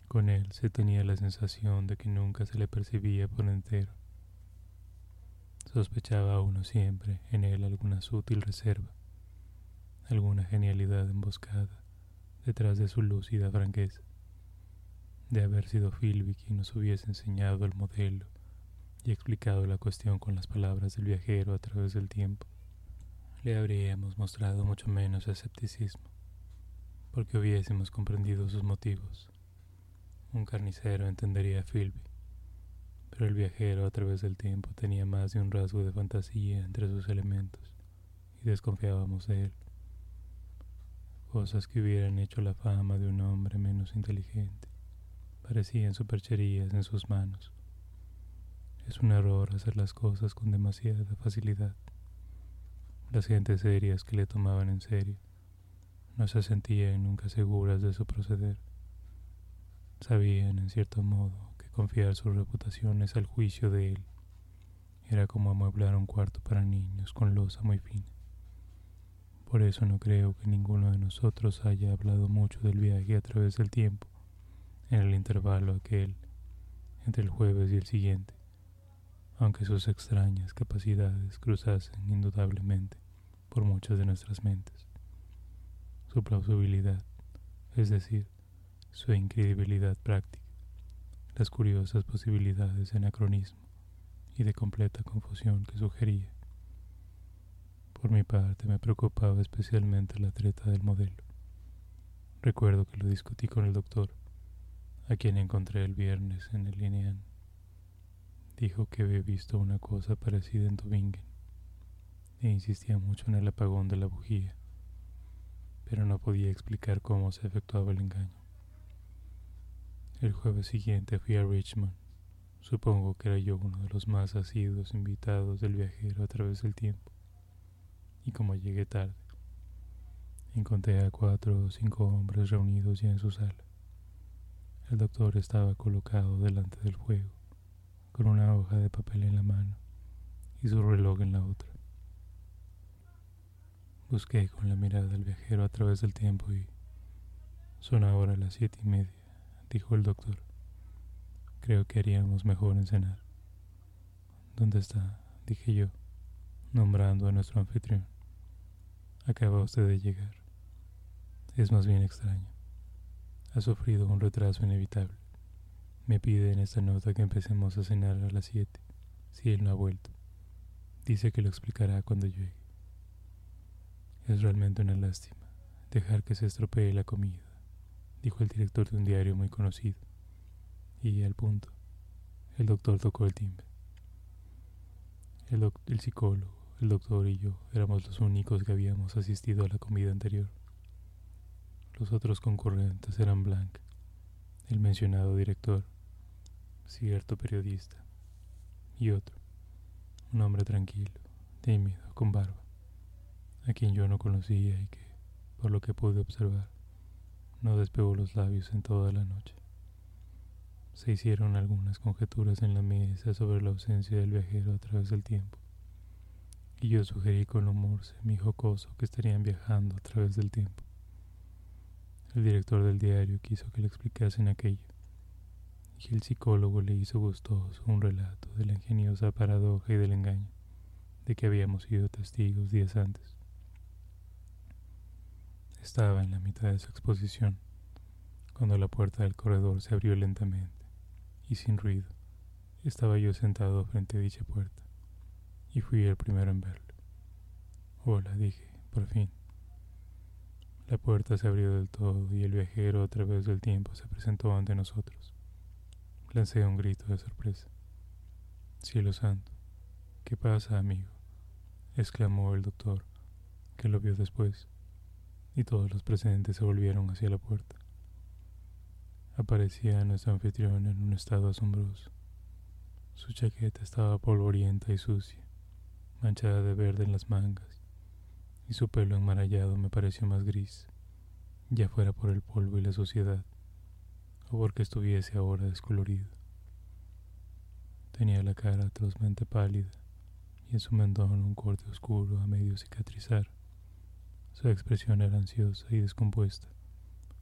[0.09, 3.92] Con él se tenía la sensación de que nunca se le percibía por entero.
[5.72, 8.92] Sospechaba uno siempre en él alguna sutil reserva,
[10.09, 11.85] alguna genialidad emboscada
[12.44, 14.00] detrás de su lúcida franqueza.
[15.28, 18.26] De haber sido Philby quien nos hubiese enseñado el modelo
[19.04, 22.46] y explicado la cuestión con las palabras del viajero a través del tiempo,
[23.42, 26.11] le habríamos mostrado mucho menos escepticismo,
[27.12, 29.29] porque hubiésemos comprendido sus motivos.
[30.33, 32.03] Un carnicero entendería a Philby,
[33.11, 36.88] pero el viajero a través del tiempo tenía más de un rasgo de fantasía entre
[36.88, 37.72] sus elementos,
[38.42, 39.53] y desconfiábamos de él.
[41.33, 44.68] Cosas que hubieran hecho la fama de un hombre menos inteligente
[45.42, 47.53] parecían supercherías en sus manos
[48.90, 51.76] es un error hacer las cosas con demasiada facilidad.
[53.12, 55.16] Las gentes serias que le tomaban en serio
[56.16, 58.56] no se sentían nunca seguras de su proceder.
[60.00, 64.04] Sabían, en cierto modo, que confiar sus reputaciones al juicio de él
[65.08, 68.06] era como amueblar un cuarto para niños con losa muy fina.
[69.50, 73.56] Por eso no creo que ninguno de nosotros haya hablado mucho del viaje a través
[73.56, 74.06] del tiempo
[74.88, 76.14] en el intervalo aquel
[77.06, 78.39] entre el jueves y el siguiente
[79.40, 82.98] aunque sus extrañas capacidades cruzasen indudablemente
[83.48, 84.87] por muchas de nuestras mentes.
[86.12, 87.03] Su plausibilidad,
[87.74, 88.26] es decir,
[88.92, 90.44] su incredibilidad práctica,
[91.37, 93.61] las curiosas posibilidades de anacronismo
[94.37, 96.29] y de completa confusión que sugería.
[97.94, 101.24] Por mi parte me preocupaba especialmente la treta del modelo.
[102.42, 104.11] Recuerdo que lo discutí con el doctor,
[105.09, 107.29] a quien encontré el viernes en el Linean
[108.60, 111.22] dijo que había visto una cosa parecida en Tubingen
[112.42, 114.54] e insistía mucho en el apagón de la bujía,
[115.86, 118.38] pero no podía explicar cómo se efectuaba el engaño.
[120.20, 121.94] El jueves siguiente fui a Richmond.
[122.60, 126.74] Supongo que era yo uno de los más asiduos invitados del viajero a través del
[126.74, 127.10] tiempo.
[128.26, 129.14] Y como llegué tarde,
[130.54, 133.64] encontré a cuatro o cinco hombres reunidos ya en su sala.
[134.90, 137.39] El doctor estaba colocado delante del fuego
[138.20, 139.74] con una hoja de papel en la mano
[140.62, 141.70] y su reloj en la otra.
[144.11, 146.66] Busqué con la mirada del viajero a través del tiempo y
[147.78, 149.14] son ahora las siete y media,
[149.70, 150.37] dijo el doctor.
[151.62, 153.20] Creo que haríamos mejor en cenar.
[154.54, 155.18] ¿Dónde está?
[155.46, 155.87] dije yo,
[156.74, 158.04] nombrando a nuestro anfitrión.
[159.24, 160.35] Acaba usted de llegar.
[161.56, 162.50] Es más bien extraño.
[163.54, 165.19] Ha sufrido un retraso inevitable.
[166.10, 168.80] Me pide en esta nota que empecemos a cenar a las 7,
[169.30, 170.10] si él no ha vuelto.
[171.06, 172.52] Dice que lo explicará cuando llegue.
[174.26, 175.36] Es realmente una lástima
[175.92, 177.38] dejar que se estropee la comida,
[178.24, 180.00] dijo el director de un diario muy conocido.
[181.00, 181.68] Y al punto,
[182.58, 183.64] el doctor tocó el timbre.
[185.48, 189.78] El, el psicólogo, el doctor y yo éramos los únicos que habíamos asistido a la
[189.78, 190.48] comida anterior.
[192.00, 193.78] Los otros concurrentes eran Blanc,
[194.70, 195.84] el mencionado director,
[196.90, 197.96] cierto periodista,
[198.98, 199.37] y otro,
[200.33, 201.12] un hombre tranquilo,
[201.61, 202.61] tímido, con barba,
[203.68, 204.98] a quien yo no conocía y que,
[205.62, 206.68] por lo que pude observar,
[207.62, 209.55] no despegó los labios en toda la noche.
[210.92, 215.22] Se hicieron algunas conjeturas en la mesa sobre la ausencia del viajero a través del
[215.22, 215.59] tiempo,
[216.81, 220.83] y yo sugerí con humor semi-jocoso que estarían viajando a través del tiempo.
[222.35, 224.83] El director del diario quiso que le explicasen aquello,
[226.02, 230.48] y el psicólogo le hizo gustoso un relato de la ingeniosa paradoja y del engaño
[231.26, 233.36] de que habíamos sido testigos días antes.
[235.82, 237.58] Estaba en la mitad de su exposición
[238.54, 240.86] cuando la puerta del corredor se abrió lentamente
[241.48, 242.08] y sin ruido.
[242.82, 244.82] Estaba yo sentado frente a dicha puerta
[245.74, 246.94] y fui el primero en verlo.
[248.04, 249.30] Hola, dije, por fin.
[250.88, 254.56] La puerta se abrió del todo y el viajero a través del tiempo se presentó
[254.56, 255.29] ante nosotros
[256.32, 257.66] Lancé un grito de sorpresa.
[258.84, 259.50] Cielo santo,
[260.22, 261.10] ¿qué pasa, amigo?
[261.96, 263.04] exclamó el doctor,
[263.76, 264.68] que lo vio después,
[265.56, 267.74] y todos los presentes se volvieron hacia la puerta.
[269.36, 272.12] Aparecía nuestro anfitrión en un estado asombroso.
[273.16, 275.42] Su chaqueta estaba polvorienta y sucia,
[276.22, 277.82] manchada de verde en las mangas,
[278.68, 280.86] y su pelo enmarallado me pareció más gris,
[281.70, 283.44] ya fuera por el polvo y la suciedad,
[284.50, 286.26] o porque estuviese ahora descolorido.
[288.12, 289.90] Tenía la cara atrozmente pálida
[290.68, 293.48] y en su mentón un corte oscuro a medio cicatrizar.
[294.52, 296.68] Su expresión era ansiosa y descompuesta,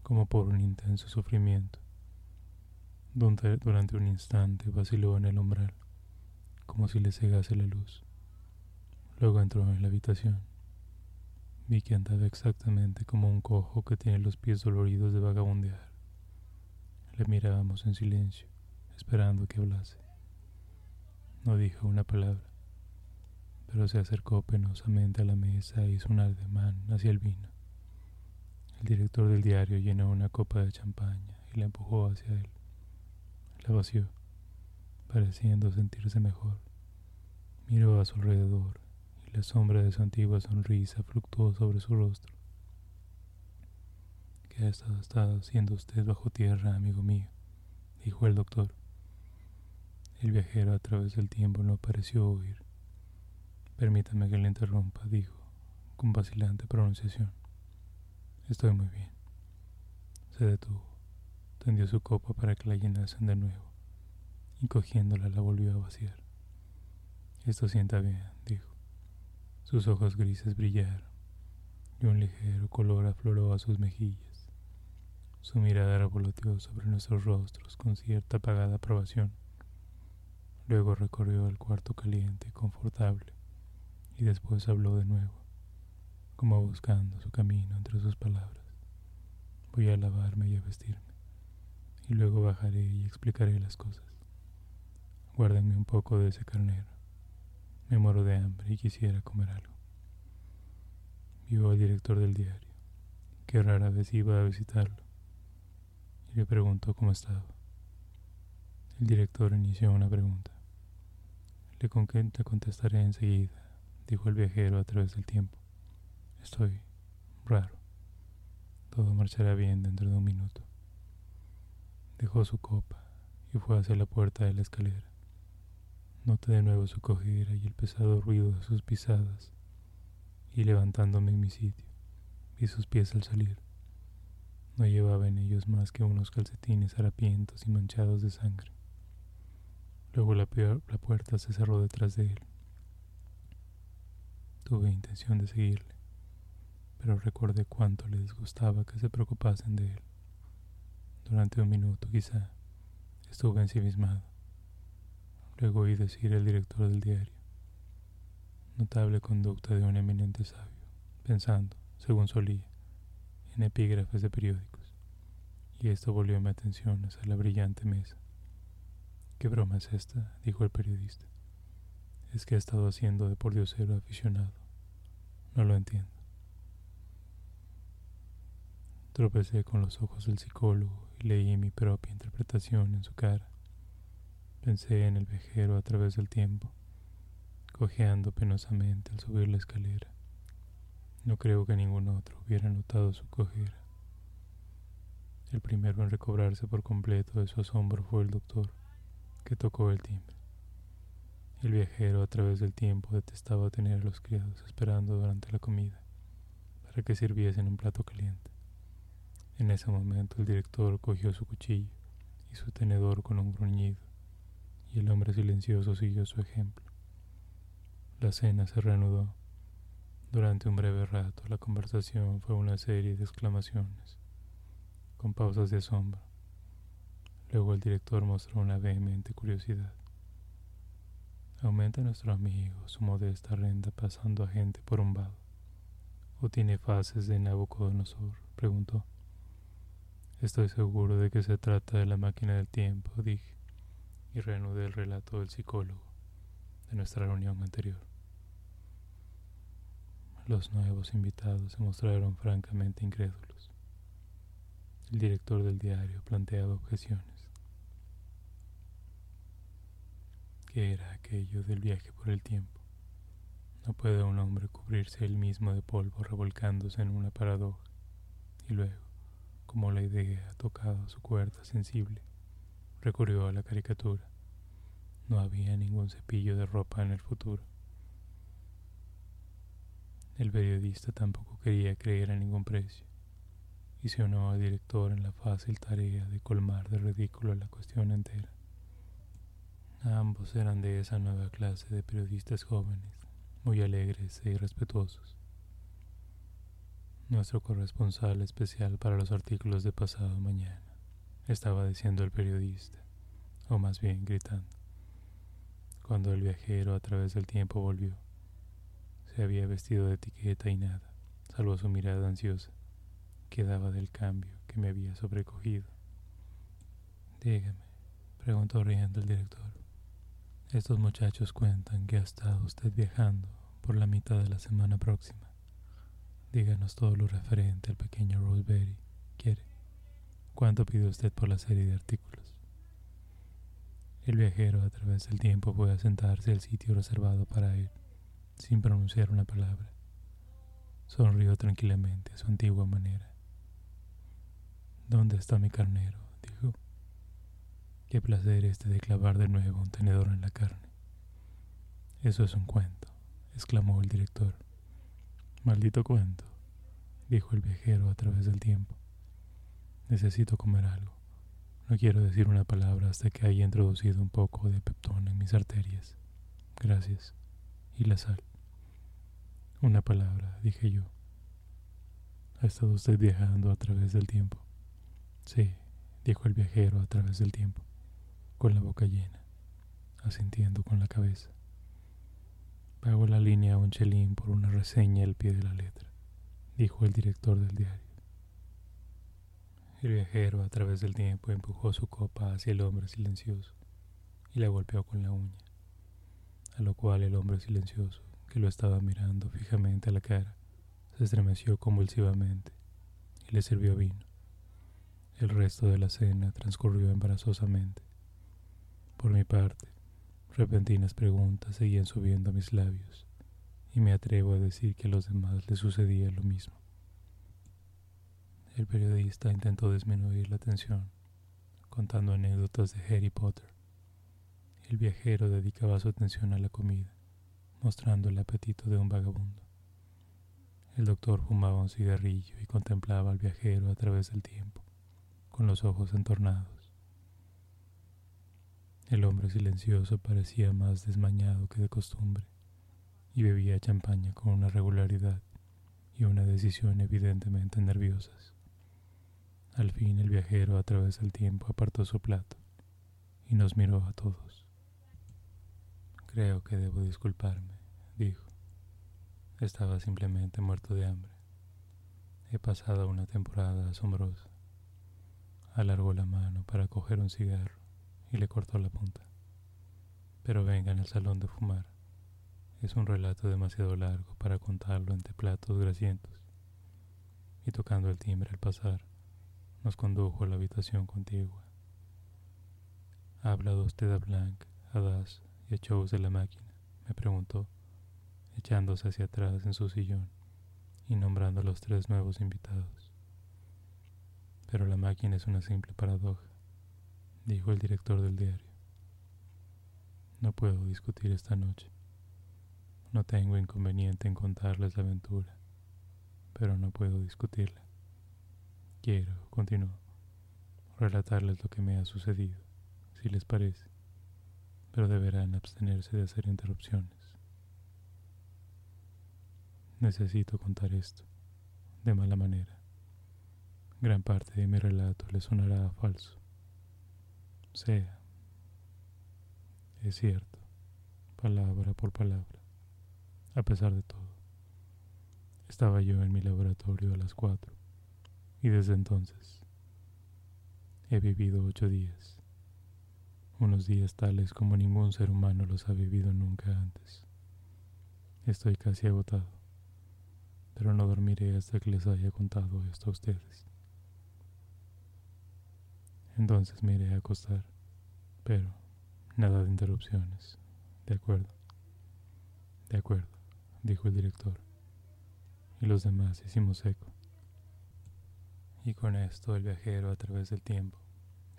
[0.02, 1.80] como por un intenso sufrimiento.
[3.14, 5.72] Durante un instante vaciló en el umbral,
[6.66, 8.04] como si le cegase la luz.
[9.18, 10.40] Luego entró en la habitación.
[11.66, 15.87] Vi que andaba exactamente como un cojo que tiene los pies doloridos de vagabundear.
[17.18, 18.46] Le mirábamos en silencio,
[18.96, 19.98] esperando que hablase.
[21.44, 22.44] No dijo una palabra,
[23.66, 27.48] pero se acercó penosamente a la mesa e hizo un ademán hacia el vino.
[28.78, 32.48] El director del diario llenó una copa de champaña y la empujó hacia él.
[33.66, 34.08] La vació,
[35.08, 36.60] pareciendo sentirse mejor.
[37.66, 38.78] Miró a su alrededor
[39.26, 42.37] y la sombra de su antigua sonrisa fluctuó sobre su rostro.
[44.58, 47.28] ¿Qué ha estado haciendo usted bajo tierra, amigo mío?
[48.04, 48.74] dijo el doctor.
[50.20, 52.56] El viajero a través del tiempo no pareció oír.
[53.76, 55.36] Permítame que le interrumpa, dijo,
[55.94, 57.30] con vacilante pronunciación.
[58.48, 59.10] Estoy muy bien.
[60.36, 60.82] Se detuvo,
[61.64, 63.64] tendió su copa para que la llenasen de nuevo,
[64.60, 66.16] y cogiéndola la volvió a vaciar.
[67.46, 68.66] Esto sienta bien, dijo.
[69.62, 71.04] Sus ojos grises brillaron,
[72.00, 74.27] y un ligero color afloró a sus mejillas.
[75.40, 79.32] Su mirada revoloteó sobre nuestros rostros con cierta apagada aprobación.
[80.66, 83.32] Luego recorrió el cuarto caliente y confortable
[84.18, 85.32] y después habló de nuevo,
[86.36, 88.52] como buscando su camino entre sus palabras.
[89.72, 91.14] Voy a lavarme y a vestirme,
[92.08, 94.02] y luego bajaré y explicaré las cosas.
[95.36, 96.88] Guárdenme un poco de ese carnero.
[97.88, 99.72] Me muero de hambre y quisiera comer algo.
[101.48, 102.68] Vio al director del diario,
[103.46, 105.07] que rara vez iba a visitarlo,
[106.32, 107.44] y le preguntó cómo estaba.
[109.00, 110.50] El director inició una pregunta.
[111.80, 111.88] Le
[112.30, 113.62] te contestaré enseguida,
[114.08, 115.56] dijo el viajero a través del tiempo.
[116.42, 116.80] Estoy
[117.44, 117.78] raro.
[118.90, 120.62] Todo marchará bien dentro de un minuto.
[122.18, 123.04] Dejó su copa
[123.54, 125.08] y fue hacia la puerta de la escalera.
[126.24, 129.52] Noté de nuevo su cojera y el pesado ruido de sus pisadas,
[130.52, 131.86] y levantándome en mi sitio,
[132.58, 133.67] vi sus pies al salir.
[134.78, 138.70] No llevaba en ellos más que unos calcetines harapientos y manchados de sangre.
[140.14, 140.46] Luego la,
[140.86, 142.40] la puerta se cerró detrás de él.
[144.62, 145.96] Tuve intención de seguirle,
[146.98, 150.00] pero recordé cuánto le disgustaba que se preocupasen de él.
[151.24, 152.48] Durante un minuto quizá
[153.28, 154.22] estuve ensimismado.
[155.58, 157.32] Luego oí decir el director del diario.
[158.76, 160.86] Notable conducta de un eminente sabio,
[161.24, 162.67] pensando, según solía,
[163.58, 164.94] en epígrafes de periódicos.
[165.80, 168.16] Y esto volvió mi atención hacia la brillante mesa.
[169.38, 170.32] ¿Qué broma es esta?
[170.44, 171.26] dijo el periodista.
[172.32, 174.52] Es que ha estado haciendo de por diosero aficionado.
[175.56, 176.08] No lo entiendo.
[179.12, 183.48] Tropecé con los ojos del psicólogo y leí mi propia interpretación en su cara.
[184.60, 186.70] Pensé en el vejero a través del tiempo,
[187.72, 190.08] cojeando penosamente al subir la escalera.
[191.28, 193.74] No creo que ningún otro hubiera notado su cojera.
[195.52, 198.70] El primero en recobrarse por completo de su asombro fue el doctor
[199.44, 200.34] que tocó el timbre.
[201.62, 206.00] El viajero a través del tiempo detestaba tener a los criados esperando durante la comida
[206.84, 208.50] para que sirviesen un plato caliente.
[209.58, 211.92] En ese momento el director cogió su cuchillo
[212.50, 213.98] y su tenedor con un gruñido,
[214.94, 216.86] y el hombre silencioso siguió su ejemplo.
[218.18, 219.37] La cena se reanudó.
[220.30, 224.18] Durante un breve rato la conversación fue una serie de exclamaciones,
[225.16, 226.20] con pausas de asombro.
[227.50, 229.94] Luego el director mostró una vehemente curiosidad.
[231.62, 235.34] ¿Aumenta nuestro amigo su modesta renta pasando a gente por un vado?
[236.42, 238.34] ¿O tiene fases de Nabucodonosor?
[238.54, 239.06] preguntó.
[240.42, 243.54] Estoy seguro de que se trata de la máquina del tiempo, dije,
[244.34, 246.04] y reanudé el relato del psicólogo
[246.90, 248.17] de nuestra reunión anterior.
[250.48, 253.70] Los nuevos invitados se mostraron francamente incrédulos.
[255.12, 257.46] El director del diario planteaba objeciones.
[260.72, 262.80] ¿Qué era aquello del viaje por el tiempo?
[263.86, 267.84] No puede un hombre cubrirse él mismo de polvo revolcándose en una paradoja
[268.70, 269.04] y luego,
[269.66, 272.22] como la idea ha tocado su cuerda sensible,
[273.02, 274.24] recurrió a la caricatura.
[275.28, 277.62] No había ningún cepillo de ropa en el futuro.
[280.38, 283.04] El periodista tampoco quería creer a ningún precio
[284.04, 288.12] y se unió al director en la fácil tarea de colmar de ridículo la cuestión
[288.12, 288.48] entera.
[290.04, 293.26] Ambos eran de esa nueva clase de periodistas jóvenes,
[293.64, 295.36] muy alegres e irrespetuosos.
[297.28, 300.80] Nuestro corresponsal especial para los artículos de pasado mañana,
[301.48, 302.98] estaba diciendo el periodista,
[303.68, 304.68] o más bien gritando,
[306.06, 308.27] cuando el viajero a través del tiempo volvió.
[309.38, 311.12] Se había vestido de etiqueta y nada,
[311.54, 312.72] salvo su mirada ansiosa,
[313.50, 315.84] que daba del cambio que me había sobrecogido.
[317.40, 317.84] Dígame,
[318.38, 319.70] preguntó riendo el director.
[320.72, 323.46] Estos muchachos cuentan que ha estado usted viajando
[323.80, 325.52] por la mitad de la semana próxima.
[326.52, 328.96] Díganos todo lo referente al pequeño Roseberry.
[329.36, 329.62] ¿Quiere?
[330.56, 332.56] ¿Cuánto pide usted por la serie de artículos?
[334.26, 337.88] El viajero a través del tiempo fue a sentarse al sitio reservado para él,
[338.58, 339.90] sin pronunciar una palabra.
[341.06, 343.30] Sonrió tranquilamente a su antigua manera.
[345.08, 346.18] ¿Dónde está mi carnero?
[346.42, 346.74] dijo.
[348.08, 350.88] Qué placer este de clavar de nuevo un tenedor en la carne.
[352.22, 353.08] Eso es un cuento,
[353.54, 354.54] exclamó el director.
[355.64, 356.44] Maldito cuento,
[357.28, 358.94] dijo el viajero a través del tiempo.
[360.08, 361.12] Necesito comer algo.
[361.88, 365.54] No quiero decir una palabra hasta que haya introducido un poco de peptón en mis
[365.54, 366.16] arterias.
[366.76, 367.34] Gracias.
[367.98, 368.40] Y la sal.
[369.82, 371.02] Una palabra, dije yo.
[372.60, 374.56] ¿Ha estado usted viajando a través del tiempo?
[375.44, 375.74] Sí,
[376.24, 377.82] dijo el viajero a través del tiempo
[378.56, 379.40] con la boca llena,
[380.22, 381.50] asintiendo con la cabeza.
[383.00, 386.08] Pago la línea a un chelín por una reseña al pie de la letra,
[386.76, 388.08] dijo el director del diario.
[390.02, 393.72] El viajero a través del tiempo empujó su copa hacia el hombre silencioso
[394.54, 395.58] y la golpeó con la uña,
[396.78, 400.54] a lo cual el hombre silencioso, que lo estaba mirando fijamente a la cara,
[401.16, 402.70] se estremeció convulsivamente
[403.48, 404.20] y le sirvió vino.
[405.38, 408.02] El resto de la cena transcurrió embarazosamente.
[409.16, 409.88] Por mi parte,
[410.56, 413.26] repentinas preguntas seguían subiendo a mis labios,
[413.92, 416.74] y me atrevo a decir que a los demás les sucedía lo mismo.
[418.76, 421.10] El periodista intentó disminuir la tensión,
[421.88, 423.77] contando anécdotas de Harry Potter.
[424.88, 427.12] El viajero dedicaba su atención a la comida,
[427.82, 429.60] mostrando el apetito de un vagabundo.
[430.96, 434.82] El doctor fumaba un cigarrillo y contemplaba al viajero a través del tiempo,
[435.50, 436.90] con los ojos entornados.
[439.10, 442.44] El hombre silencioso parecía más desmañado que de costumbre
[443.34, 445.42] y bebía champaña con una regularidad
[446.16, 448.54] y una decisión evidentemente nerviosas.
[449.74, 452.56] Al fin el viajero a través del tiempo apartó su plato
[453.50, 454.47] y nos miró a todos.
[456.28, 457.72] Creo que debo disculparme,
[458.16, 458.44] dijo.
[459.60, 461.32] Estaba simplemente muerto de hambre.
[462.52, 464.46] He pasado una temporada asombrosa.
[465.72, 467.78] Alargó la mano para coger un cigarro
[468.30, 469.22] y le cortó la punta.
[470.42, 471.86] Pero vengan al salón de fumar.
[472.82, 476.38] Es un relato demasiado largo para contarlo entre platos grasientos.
[477.66, 479.00] Y tocando el timbre al pasar,
[479.82, 481.64] nos condujo a la habitación contigua.
[483.40, 484.62] ¿Ha hablado usted a Blanc,
[484.92, 486.64] a Das y a Chose de la máquina?
[487.06, 487.66] me preguntó,
[488.56, 490.28] echándose hacia atrás en su sillón
[491.08, 493.10] y nombrando a los tres nuevos invitados.
[494.70, 496.48] Pero la máquina es una simple paradoja
[497.48, 498.68] dijo el director del diario.
[500.42, 501.90] No puedo discutir esta noche.
[503.10, 505.56] No tengo inconveniente en contarles la aventura,
[506.52, 507.80] pero no puedo discutirla.
[509.00, 509.98] Quiero, continuó,
[510.98, 512.58] relatarles lo que me ha sucedido,
[513.22, 513.88] si les parece,
[514.92, 517.36] pero deberán abstenerse de hacer interrupciones.
[520.00, 521.24] Necesito contar esto,
[522.04, 522.78] de mala manera.
[524.00, 526.38] Gran parte de mi relato le sonará falso
[527.78, 528.18] sea.
[530.02, 530.58] Es cierto,
[531.40, 532.58] palabra por palabra,
[533.54, 534.28] a pesar de todo.
[535.68, 537.74] Estaba yo en mi laboratorio a las cuatro
[538.62, 539.60] y desde entonces
[541.10, 542.37] he vivido ocho días,
[543.60, 547.24] unos días tales como ningún ser humano los ha vivido nunca antes.
[548.46, 549.46] Estoy casi agotado,
[550.74, 553.66] pero no dormiré hasta que les haya contado esto a ustedes.
[556.36, 557.64] Entonces me iré a acostar,
[558.44, 558.72] pero
[559.36, 560.58] nada de interrupciones,
[561.06, 561.48] De acuerdo.
[562.90, 563.28] De acuerdo,
[563.82, 564.54] dijo el director.
[565.80, 567.08] Y los demás hicimos eco.
[568.84, 570.98] Y con esto el viajero a través del tiempo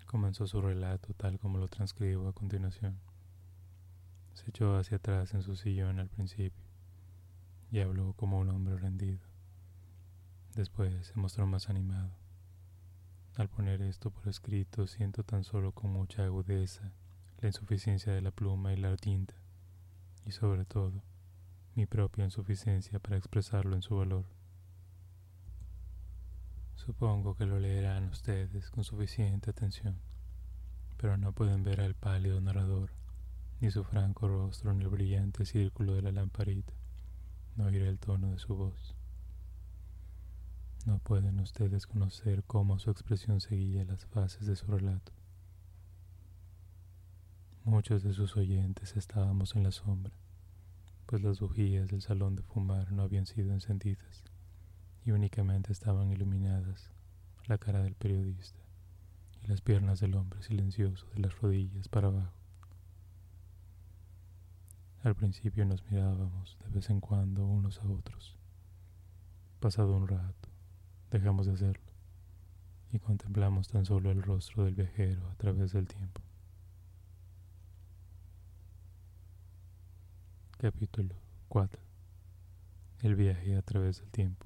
[0.10, 3.00] comenzó su relato tal como lo transcribo a continuación.
[4.34, 6.64] Se echó hacia atrás en su sillón al principio
[7.72, 9.20] y habló como un hombre rendido.
[10.56, 12.10] Después se mostró más animado.
[13.36, 16.92] Al poner esto por escrito siento tan solo con mucha agudeza
[17.38, 19.36] la insuficiencia de la pluma y la tinta,
[20.26, 21.04] y sobre todo
[21.76, 24.39] mi propia insuficiencia para expresarlo en su valor.
[26.86, 30.00] Supongo que lo leerán ustedes con suficiente atención,
[30.96, 32.92] pero no pueden ver al pálido narrador,
[33.60, 36.74] ni su franco rostro en el brillante círculo de la lamparita,
[37.58, 38.96] no oír el tono de su voz.
[40.86, 45.12] No pueden ustedes conocer cómo su expresión seguía las fases de su relato.
[47.66, 50.14] Muchos de sus oyentes estábamos en la sombra,
[51.08, 54.29] pues las bujías del salón de fumar no habían sido encendidas
[55.10, 56.92] y únicamente estaban iluminadas
[57.48, 58.60] la cara del periodista
[59.44, 62.38] y las piernas del hombre silencioso de las rodillas para abajo.
[65.02, 68.38] Al principio nos mirábamos de vez en cuando unos a otros.
[69.60, 70.50] Pasado un rato,
[71.10, 71.92] dejamos de hacerlo
[72.92, 76.22] y contemplamos tan solo el rostro del viajero a través del tiempo.
[80.60, 81.16] Capítulo
[81.48, 81.82] 4
[83.02, 84.46] El viaje a través del tiempo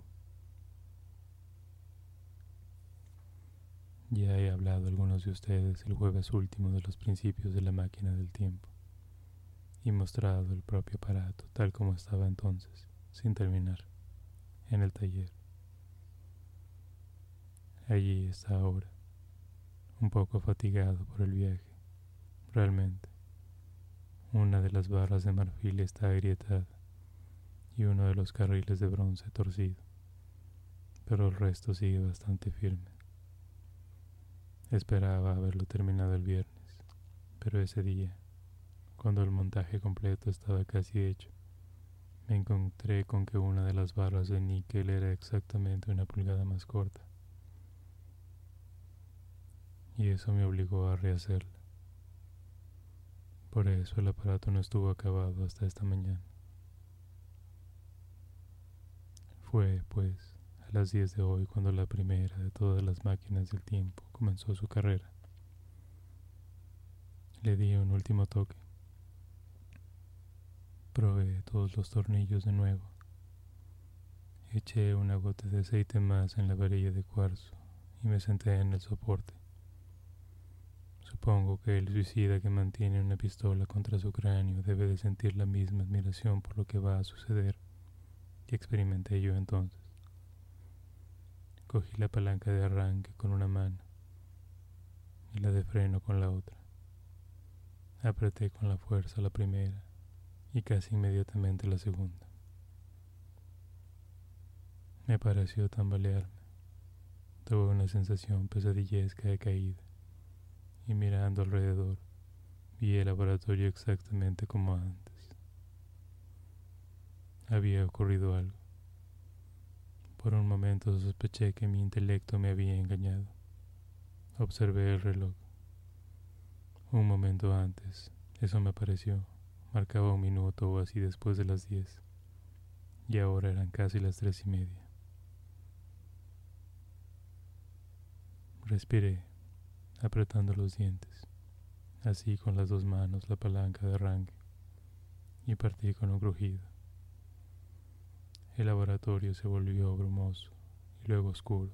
[4.16, 7.72] Ya he hablado a algunos de ustedes el jueves último de los principios de la
[7.72, 8.70] máquina del tiempo
[9.84, 13.80] y mostrado el propio aparato tal como estaba entonces, sin terminar,
[14.70, 15.32] en el taller.
[17.88, 18.88] Allí está ahora,
[20.00, 21.74] un poco fatigado por el viaje.
[22.54, 23.10] Realmente,
[24.32, 26.68] una de las barras de marfil está agrietada
[27.78, 29.82] y uno de los carriles de bronce torcido,
[31.06, 32.93] pero el resto sigue bastante firme.
[34.74, 36.80] Esperaba haberlo terminado el viernes,
[37.38, 38.18] pero ese día,
[38.96, 41.30] cuando el montaje completo estaba casi hecho,
[42.28, 46.66] me encontré con que una de las barras de níquel era exactamente una pulgada más
[46.66, 47.02] corta
[49.96, 51.60] y eso me obligó a rehacerla.
[53.52, 56.24] Por eso el aparato no estuvo acabado hasta esta mañana.
[59.52, 60.33] Fue, pues,
[60.74, 64.68] las 10 de hoy cuando la primera de todas las máquinas del tiempo comenzó su
[64.68, 65.08] carrera.
[67.44, 68.56] Le di un último toque.
[70.92, 72.82] Probé todos los tornillos de nuevo.
[74.50, 77.56] Eché una gota de aceite más en la varilla de cuarzo
[78.04, 79.36] y me senté en el soporte.
[81.02, 85.46] Supongo que el suicida que mantiene una pistola contra su cráneo debe de sentir la
[85.46, 87.60] misma admiración por lo que va a suceder
[88.48, 89.83] que experimenté yo entonces.
[91.74, 93.80] Cogí la palanca de arranque con una mano
[95.34, 96.56] y la de freno con la otra.
[98.04, 99.82] Apreté con la fuerza la primera
[100.54, 102.28] y casi inmediatamente la segunda.
[105.08, 106.30] Me pareció tambalearme.
[107.44, 109.82] Tuve una sensación pesadillesca de caída
[110.86, 111.98] y mirando alrededor
[112.80, 115.36] vi el laboratorio exactamente como antes.
[117.48, 118.63] Había ocurrido algo.
[120.24, 123.26] Por un momento sospeché que mi intelecto me había engañado.
[124.40, 125.34] Observé el reloj.
[126.94, 128.10] Un momento antes,
[128.40, 129.26] eso me pareció,
[129.74, 132.00] marcaba un minuto o así después de las diez,
[133.10, 134.82] y ahora eran casi las tres y media.
[138.64, 139.26] Respiré
[140.02, 141.28] apretando los dientes,
[142.06, 144.34] así con las dos manos la palanca de arranque,
[145.46, 146.73] y partí con un crujido.
[148.58, 150.50] El laboratorio se volvió brumoso
[151.04, 151.72] y luego oscuro.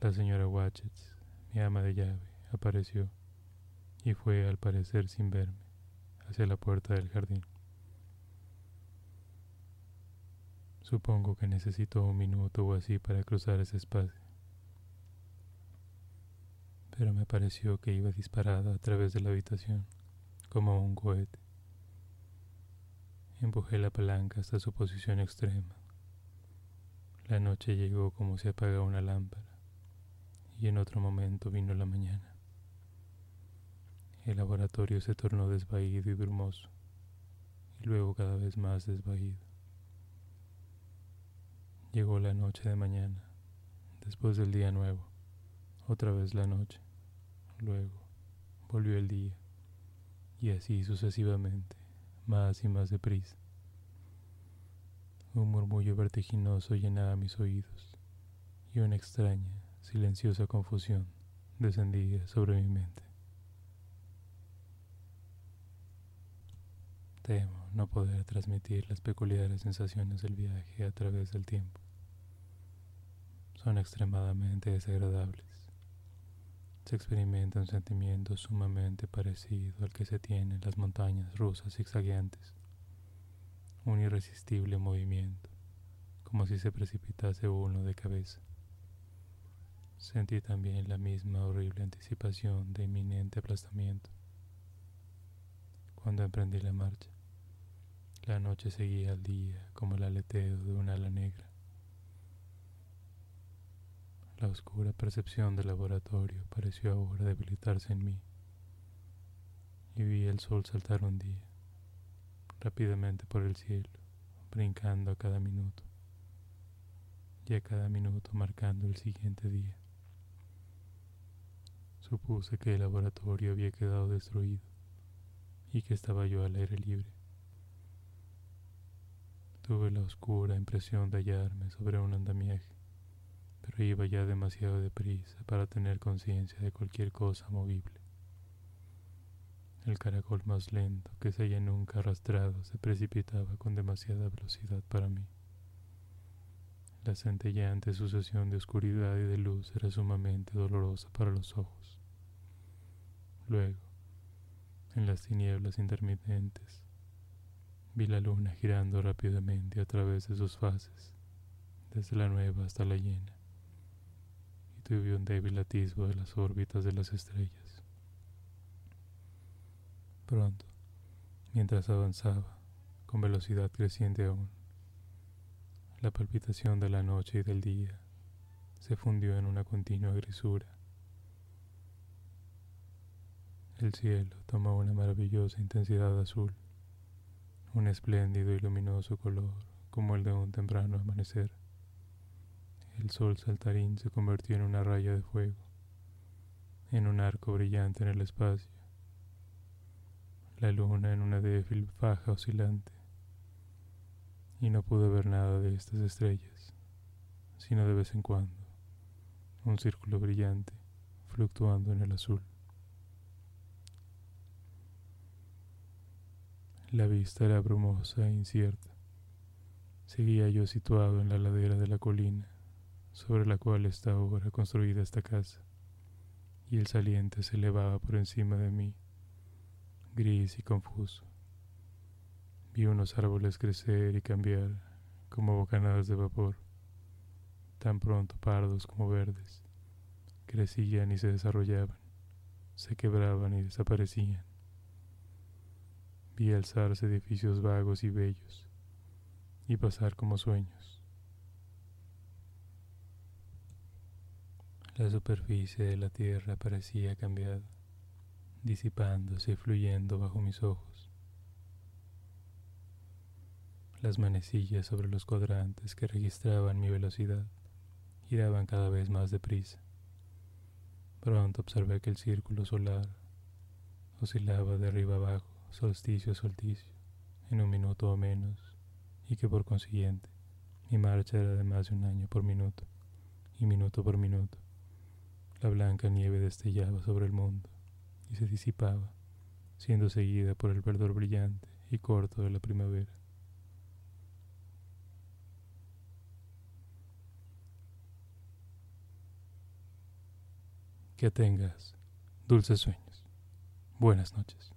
[0.00, 1.14] La señora Watchets,
[1.52, 2.20] mi ama de llave,
[2.52, 3.08] apareció
[4.04, 5.58] y fue al parecer sin verme
[6.28, 7.44] hacia la puerta del jardín.
[10.82, 14.30] Supongo que necesitó un minuto o así para cruzar ese espacio
[17.00, 19.86] pero me pareció que iba disparada a través de la habitación,
[20.50, 21.39] como un cohete.
[23.42, 25.74] Empujé la palanca hasta su posición extrema.
[27.24, 29.56] La noche llegó como si apaga una lámpara,
[30.58, 32.34] y en otro momento vino la mañana.
[34.26, 36.68] El laboratorio se tornó desvaído y brumoso,
[37.80, 39.38] y luego cada vez más desvaído.
[41.94, 43.24] Llegó la noche de mañana,
[44.04, 45.08] después del día nuevo,
[45.88, 46.78] otra vez la noche.
[47.58, 48.02] Luego
[48.68, 49.34] volvió el día
[50.42, 51.79] y así sucesivamente,
[52.30, 53.36] más y más deprisa.
[55.34, 57.92] Un murmullo vertiginoso llenaba mis oídos
[58.72, 61.08] y una extraña, silenciosa confusión
[61.58, 63.02] descendía sobre mi mente.
[67.22, 71.80] Temo no poder transmitir las peculiares sensaciones del viaje a través del tiempo.
[73.56, 75.49] Son extremadamente desagradables.
[76.90, 82.52] Se experimenta un sentimiento sumamente parecido al que se tiene en las montañas rusas zigzagueantes.
[83.84, 85.48] Un irresistible movimiento,
[86.24, 88.40] como si se precipitase uno de cabeza.
[89.98, 94.10] Sentí también la misma horrible anticipación de inminente aplastamiento
[95.94, 97.10] cuando emprendí la marcha.
[98.24, 101.49] La noche seguía al día como el aleteo de un ala negra.
[104.40, 108.18] La oscura percepción del laboratorio pareció ahora debilitarse en mí
[109.96, 111.42] y vi el sol saltar un día,
[112.58, 113.90] rápidamente por el cielo,
[114.50, 115.82] brincando a cada minuto
[117.44, 119.76] y a cada minuto marcando el siguiente día.
[122.00, 124.64] Supuse que el laboratorio había quedado destruido
[125.70, 127.12] y que estaba yo al aire libre.
[129.60, 132.79] Tuve la oscura impresión de hallarme sobre un andamiaje,
[133.62, 138.00] pero iba ya demasiado deprisa para tener conciencia de cualquier cosa movible.
[139.86, 145.08] El caracol más lento que se haya nunca arrastrado se precipitaba con demasiada velocidad para
[145.08, 145.26] mí.
[147.04, 151.98] La centelleante sucesión de oscuridad y de luz era sumamente dolorosa para los ojos.
[153.48, 153.78] Luego,
[154.94, 156.82] en las tinieblas intermitentes,
[157.92, 161.12] Vi la luna girando rápidamente a través de sus fases,
[161.92, 163.32] desde la nueva hasta la llena,
[164.90, 167.82] y tuve un débil atisbo de las órbitas de las estrellas.
[170.26, 170.66] Pronto,
[171.52, 172.58] mientras avanzaba,
[173.06, 174.48] con velocidad creciente aún,
[176.00, 178.00] la palpitación de la noche y del día
[178.80, 180.66] se fundió en una continua grisura.
[183.78, 186.52] El cielo tomó una maravillosa intensidad azul
[187.74, 189.52] un espléndido y luminoso color
[189.90, 191.59] como el de un temprano amanecer.
[193.00, 195.56] El sol saltarín se convirtió en una raya de fuego,
[196.92, 198.70] en un arco brillante en el espacio,
[200.58, 202.92] la luna en una débil faja oscilante,
[204.60, 206.74] y no pude ver nada de estas estrellas,
[207.56, 208.52] sino de vez en cuando
[209.64, 210.74] un círculo brillante
[211.28, 212.42] fluctuando en el azul.
[216.90, 218.90] La vista era brumosa e incierta.
[220.04, 222.59] Seguía yo situado en la ladera de la colina,
[223.30, 225.60] sobre la cual está ahora construida esta casa,
[226.68, 228.92] y el saliente se elevaba por encima de mí,
[230.16, 231.22] gris y confuso.
[232.74, 234.72] Vi unos árboles crecer y cambiar
[235.28, 236.56] como bocanadas de vapor,
[237.78, 239.62] tan pronto pardos como verdes.
[240.46, 241.98] Crecían y se desarrollaban,
[242.74, 244.42] se quebraban y desaparecían
[246.36, 248.66] vi alzarse edificios vagos y bellos
[249.68, 250.79] y pasar como sueños.
[255.00, 257.62] La superficie de la tierra parecía cambiada,
[258.62, 261.10] disipándose y fluyendo bajo mis ojos.
[264.02, 267.46] Las manecillas sobre los cuadrantes que registraban mi velocidad
[268.28, 269.78] giraban cada vez más deprisa.
[271.20, 273.08] Pronto observé que el círculo solar
[274.20, 276.92] oscilaba de arriba abajo solsticio a solsticio,
[277.50, 278.58] en un minuto o menos,
[279.30, 280.28] y que por consiguiente
[280.90, 282.84] mi marcha era de más de un año por minuto,
[283.58, 284.59] y minuto por minuto.
[285.60, 287.68] La blanca nieve destellaba sobre el mundo
[288.30, 289.12] y se disipaba,
[289.76, 293.12] siendo seguida por el verdor brillante y corto de la primavera.
[301.18, 301.94] Que tengas
[302.48, 303.24] dulces sueños.
[303.98, 304.72] Buenas noches.